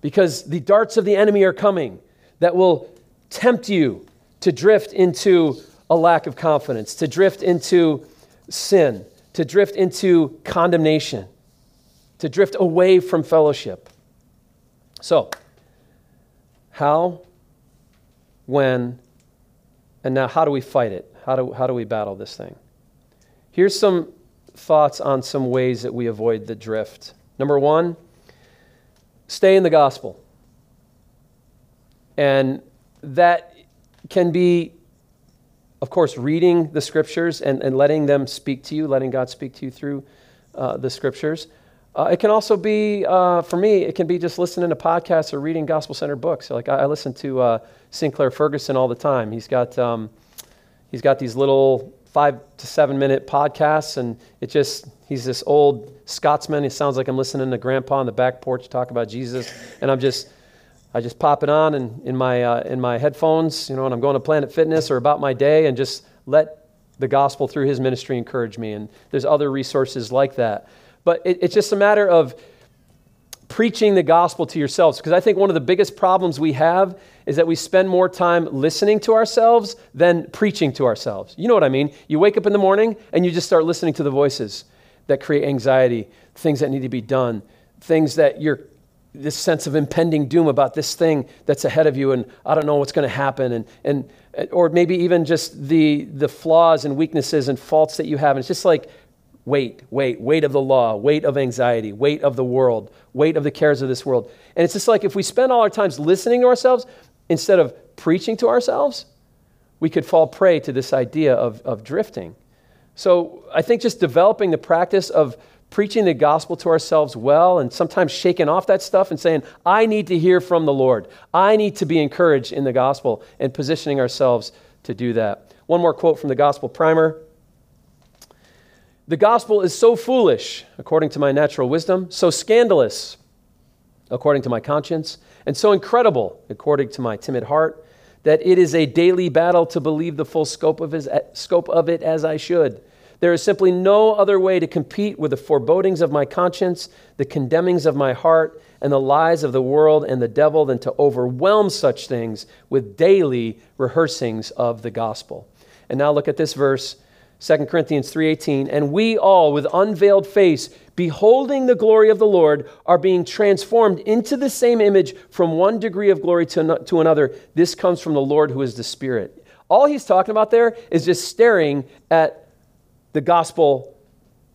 Because 0.00 0.44
the 0.44 0.60
darts 0.60 0.96
of 0.96 1.04
the 1.04 1.16
enemy 1.16 1.42
are 1.42 1.52
coming 1.52 1.98
that 2.40 2.54
will 2.54 2.88
tempt 3.30 3.68
you 3.68 4.06
to 4.40 4.52
drift 4.52 4.92
into 4.92 5.56
a 5.90 5.96
lack 5.96 6.26
of 6.26 6.36
confidence, 6.36 6.94
to 6.96 7.08
drift 7.08 7.42
into 7.42 8.06
sin, 8.48 9.04
to 9.32 9.44
drift 9.44 9.74
into 9.74 10.38
condemnation, 10.44 11.26
to 12.18 12.28
drift 12.28 12.56
away 12.58 13.00
from 13.00 13.22
fellowship. 13.22 13.88
So, 15.00 15.30
how, 16.70 17.22
when, 18.46 18.98
and 20.04 20.14
now 20.14 20.28
how 20.28 20.44
do 20.44 20.50
we 20.50 20.60
fight 20.60 20.92
it? 20.92 21.12
How 21.24 21.36
do, 21.36 21.52
how 21.52 21.66
do 21.66 21.74
we 21.74 21.84
battle 21.84 22.14
this 22.14 22.36
thing? 22.36 22.54
Here's 23.50 23.78
some 23.78 24.12
thoughts 24.54 25.00
on 25.00 25.22
some 25.22 25.50
ways 25.50 25.82
that 25.82 25.92
we 25.92 26.06
avoid 26.06 26.46
the 26.46 26.54
drift. 26.54 27.14
Number 27.38 27.58
one, 27.58 27.96
stay 29.28 29.54
in 29.56 29.62
the 29.62 29.70
gospel. 29.70 30.20
And 32.16 32.60
that 33.02 33.54
can 34.08 34.32
be, 34.32 34.72
of 35.80 35.90
course, 35.90 36.18
reading 36.18 36.72
the 36.72 36.80
scriptures 36.80 37.40
and, 37.40 37.62
and 37.62 37.76
letting 37.76 38.06
them 38.06 38.26
speak 38.26 38.64
to 38.64 38.74
you, 38.74 38.88
letting 38.88 39.10
God 39.10 39.30
speak 39.30 39.54
to 39.54 39.64
you 39.64 39.70
through 39.70 40.02
uh, 40.56 40.76
the 40.76 40.90
scriptures. 40.90 41.46
Uh, 41.94 42.08
it 42.12 42.18
can 42.18 42.30
also 42.30 42.56
be, 42.56 43.04
uh, 43.06 43.42
for 43.42 43.56
me, 43.56 43.82
it 43.82 43.94
can 43.94 44.06
be 44.06 44.18
just 44.18 44.38
listening 44.38 44.68
to 44.70 44.76
podcasts 44.76 45.32
or 45.32 45.40
reading 45.40 45.66
gospel 45.66 45.94
centered 45.94 46.16
books. 46.16 46.50
Like 46.50 46.68
I, 46.68 46.78
I 46.78 46.86
listen 46.86 47.14
to 47.14 47.40
uh, 47.40 47.58
Sinclair 47.90 48.30
Ferguson 48.30 48.76
all 48.76 48.88
the 48.88 48.94
time. 48.94 49.30
He's 49.30 49.48
got, 49.48 49.78
um, 49.78 50.10
he's 50.90 51.02
got 51.02 51.18
these 51.18 51.36
little 51.36 51.92
five 52.06 52.40
to 52.56 52.66
seven 52.66 52.98
minute 52.98 53.26
podcasts, 53.26 53.96
and 53.96 54.18
it 54.40 54.50
just, 54.50 54.86
he's 55.08 55.24
this 55.24 55.42
old 55.46 55.92
Scotsman. 56.04 56.62
He 56.62 56.70
sounds 56.70 56.96
like 56.96 57.08
I'm 57.08 57.16
listening 57.16 57.50
to 57.50 57.58
grandpa 57.58 57.96
on 57.96 58.06
the 58.06 58.12
back 58.12 58.40
porch 58.40 58.68
talk 58.68 58.90
about 58.90 59.08
Jesus, 59.08 59.52
and 59.80 59.90
I'm 59.90 59.98
just, 59.98 60.28
I 60.94 61.00
just 61.00 61.18
pop 61.18 61.42
it 61.42 61.48
on 61.48 61.74
and 61.74 62.00
in 62.06 62.16
my, 62.16 62.42
uh, 62.44 62.60
in 62.62 62.80
my 62.80 62.98
headphones, 62.98 63.68
you 63.68 63.76
know, 63.76 63.86
and 63.86 63.94
I'm 63.94 64.00
going 64.00 64.14
to 64.14 64.20
Planet 64.20 64.52
Fitness 64.52 64.90
or 64.90 64.96
about 64.96 65.20
my 65.20 65.32
day 65.32 65.66
and 65.66 65.76
just 65.76 66.04
let 66.26 66.68
the 66.98 67.08
gospel 67.08 67.48
through 67.48 67.66
his 67.66 67.80
ministry 67.80 68.18
encourage 68.18 68.58
me. 68.58 68.72
And 68.72 68.88
there's 69.10 69.24
other 69.24 69.50
resources 69.50 70.12
like 70.12 70.36
that. 70.36 70.68
But 71.04 71.22
it, 71.24 71.38
it's 71.40 71.54
just 71.54 71.72
a 71.72 71.76
matter 71.76 72.06
of 72.06 72.34
preaching 73.48 73.94
the 73.94 74.02
gospel 74.02 74.44
to 74.46 74.58
yourselves. 74.58 74.98
Because 74.98 75.12
I 75.12 75.20
think 75.20 75.38
one 75.38 75.48
of 75.48 75.54
the 75.54 75.60
biggest 75.60 75.96
problems 75.96 76.38
we 76.38 76.52
have 76.52 76.98
is 77.24 77.36
that 77.36 77.46
we 77.46 77.54
spend 77.54 77.88
more 77.88 78.08
time 78.08 78.46
listening 78.52 79.00
to 79.00 79.14
ourselves 79.14 79.76
than 79.94 80.28
preaching 80.32 80.72
to 80.74 80.84
ourselves. 80.84 81.34
You 81.38 81.48
know 81.48 81.54
what 81.54 81.64
I 81.64 81.68
mean? 81.70 81.94
You 82.08 82.18
wake 82.18 82.36
up 82.36 82.46
in 82.46 82.52
the 82.52 82.58
morning 82.58 82.96
and 83.12 83.24
you 83.24 83.30
just 83.30 83.46
start 83.46 83.64
listening 83.64 83.94
to 83.94 84.02
the 84.02 84.10
voices 84.10 84.64
that 85.08 85.20
create 85.20 85.44
anxiety, 85.44 86.08
things 86.34 86.60
that 86.60 86.70
need 86.70 86.82
to 86.82 86.88
be 86.88 87.00
done, 87.00 87.42
things 87.80 88.14
that 88.14 88.40
you're 88.40 88.60
this 89.14 89.34
sense 89.34 89.66
of 89.66 89.74
impending 89.74 90.28
doom 90.28 90.46
about 90.46 90.74
this 90.74 90.94
thing 90.94 91.26
that's 91.46 91.64
ahead 91.64 91.86
of 91.86 91.96
you 91.96 92.12
and 92.12 92.24
I 92.44 92.54
don't 92.54 92.66
know 92.66 92.76
what's 92.76 92.92
going 92.92 93.08
to 93.08 93.14
happen 93.14 93.52
and, 93.52 93.64
and 93.82 94.08
or 94.52 94.68
maybe 94.68 94.96
even 94.98 95.24
just 95.24 95.66
the 95.66 96.04
the 96.04 96.28
flaws 96.28 96.84
and 96.84 96.94
weaknesses 96.94 97.48
and 97.48 97.58
faults 97.58 97.96
that 97.96 98.06
you 98.06 98.16
have. 98.18 98.36
And 98.36 98.38
it's 98.38 98.48
just 98.48 98.64
like 98.64 98.88
weight, 99.44 99.82
weight, 99.90 100.20
weight 100.20 100.44
of 100.44 100.52
the 100.52 100.60
law, 100.60 100.94
weight 100.94 101.24
of 101.24 101.36
anxiety, 101.38 101.92
weight 101.92 102.22
of 102.22 102.36
the 102.36 102.44
world, 102.44 102.92
weight 103.14 103.36
of 103.36 103.44
the 103.44 103.50
cares 103.50 103.82
of 103.82 103.88
this 103.88 104.04
world. 104.04 104.30
And 104.54 104.62
it's 104.62 104.74
just 104.74 104.86
like 104.86 105.04
if 105.04 105.16
we 105.16 105.22
spend 105.22 105.50
all 105.50 105.62
our 105.62 105.70
times 105.70 105.98
listening 105.98 106.42
to 106.42 106.46
ourselves 106.46 106.86
instead 107.28 107.58
of 107.58 107.74
preaching 107.96 108.36
to 108.36 108.48
ourselves, 108.48 109.06
we 109.80 109.88
could 109.88 110.04
fall 110.04 110.26
prey 110.26 110.60
to 110.60 110.72
this 110.72 110.92
idea 110.92 111.34
of, 111.34 111.62
of 111.62 111.82
drifting. 111.82 112.36
So 112.98 113.44
I 113.54 113.62
think 113.62 113.80
just 113.80 114.00
developing 114.00 114.50
the 114.50 114.58
practice 114.58 115.08
of 115.08 115.36
preaching 115.70 116.04
the 116.04 116.14
gospel 116.14 116.56
to 116.56 116.68
ourselves 116.68 117.14
well 117.14 117.60
and 117.60 117.72
sometimes 117.72 118.10
shaking 118.10 118.48
off 118.48 118.66
that 118.66 118.82
stuff 118.82 119.12
and 119.12 119.20
saying, 119.20 119.44
I 119.64 119.86
need 119.86 120.08
to 120.08 120.18
hear 120.18 120.40
from 120.40 120.66
the 120.66 120.72
Lord. 120.72 121.06
I 121.32 121.54
need 121.54 121.76
to 121.76 121.86
be 121.86 122.00
encouraged 122.00 122.52
in 122.52 122.64
the 122.64 122.72
gospel 122.72 123.22
and 123.38 123.54
positioning 123.54 124.00
ourselves 124.00 124.50
to 124.82 124.94
do 124.94 125.12
that. 125.12 125.54
One 125.66 125.80
more 125.80 125.94
quote 125.94 126.18
from 126.18 126.28
the 126.28 126.34
gospel 126.34 126.68
primer. 126.68 127.22
The 129.06 129.16
gospel 129.16 129.60
is 129.60 129.78
so 129.78 129.94
foolish, 129.94 130.64
according 130.76 131.10
to 131.10 131.20
my 131.20 131.30
natural 131.30 131.68
wisdom, 131.68 132.10
so 132.10 132.30
scandalous, 132.30 133.16
according 134.10 134.42
to 134.42 134.48
my 134.48 134.58
conscience, 134.58 135.18
and 135.46 135.56
so 135.56 135.70
incredible, 135.70 136.42
according 136.50 136.88
to 136.90 137.00
my 137.00 137.16
timid 137.16 137.44
heart, 137.44 137.86
that 138.24 138.44
it 138.44 138.58
is 138.58 138.74
a 138.74 138.86
daily 138.86 139.28
battle 139.28 139.66
to 139.66 139.78
believe 139.78 140.16
the 140.16 140.24
full 140.24 140.44
scope 140.44 140.80
of, 140.80 140.90
his, 140.90 141.08
scope 141.32 141.68
of 141.68 141.88
it 141.88 142.02
as 142.02 142.24
I 142.24 142.36
should. 142.36 142.82
There 143.20 143.32
is 143.32 143.42
simply 143.42 143.72
no 143.72 144.14
other 144.14 144.38
way 144.38 144.60
to 144.60 144.66
compete 144.66 145.18
with 145.18 145.32
the 145.32 145.36
forebodings 145.36 146.00
of 146.00 146.12
my 146.12 146.24
conscience, 146.24 146.88
the 147.16 147.24
condemnings 147.24 147.84
of 147.84 147.96
my 147.96 148.12
heart, 148.12 148.62
and 148.80 148.92
the 148.92 149.00
lies 149.00 149.42
of 149.42 149.52
the 149.52 149.62
world 149.62 150.04
and 150.04 150.22
the 150.22 150.28
devil 150.28 150.64
than 150.64 150.78
to 150.80 150.94
overwhelm 150.98 151.68
such 151.68 152.06
things 152.06 152.46
with 152.70 152.96
daily 152.96 153.58
rehearsings 153.76 154.50
of 154.52 154.82
the 154.82 154.90
gospel. 154.90 155.48
And 155.88 155.98
now 155.98 156.12
look 156.12 156.28
at 156.28 156.36
this 156.36 156.54
verse 156.54 156.96
2 157.40 157.66
Corinthians 157.66 158.12
3:18 158.12 158.68
and 158.68 158.92
we 158.92 159.16
all 159.16 159.52
with 159.52 159.66
unveiled 159.72 160.26
face 160.26 160.70
beholding 160.96 161.66
the 161.66 161.74
glory 161.76 162.10
of 162.10 162.18
the 162.18 162.26
Lord 162.26 162.68
are 162.84 162.98
being 162.98 163.24
transformed 163.24 164.00
into 164.00 164.36
the 164.36 164.50
same 164.50 164.80
image 164.80 165.14
from 165.30 165.52
one 165.52 165.78
degree 165.78 166.10
of 166.10 166.20
glory 166.20 166.46
to, 166.46 166.80
to 166.86 167.00
another. 167.00 167.32
This 167.54 167.76
comes 167.76 168.00
from 168.00 168.14
the 168.14 168.20
Lord 168.20 168.50
who 168.50 168.62
is 168.62 168.74
the 168.74 168.82
spirit. 168.82 169.44
All 169.68 169.86
he's 169.86 170.04
talking 170.04 170.32
about 170.32 170.50
there 170.50 170.76
is 170.90 171.04
just 171.04 171.28
staring 171.28 171.84
at 172.10 172.47
the 173.18 173.22
gospel 173.22 173.96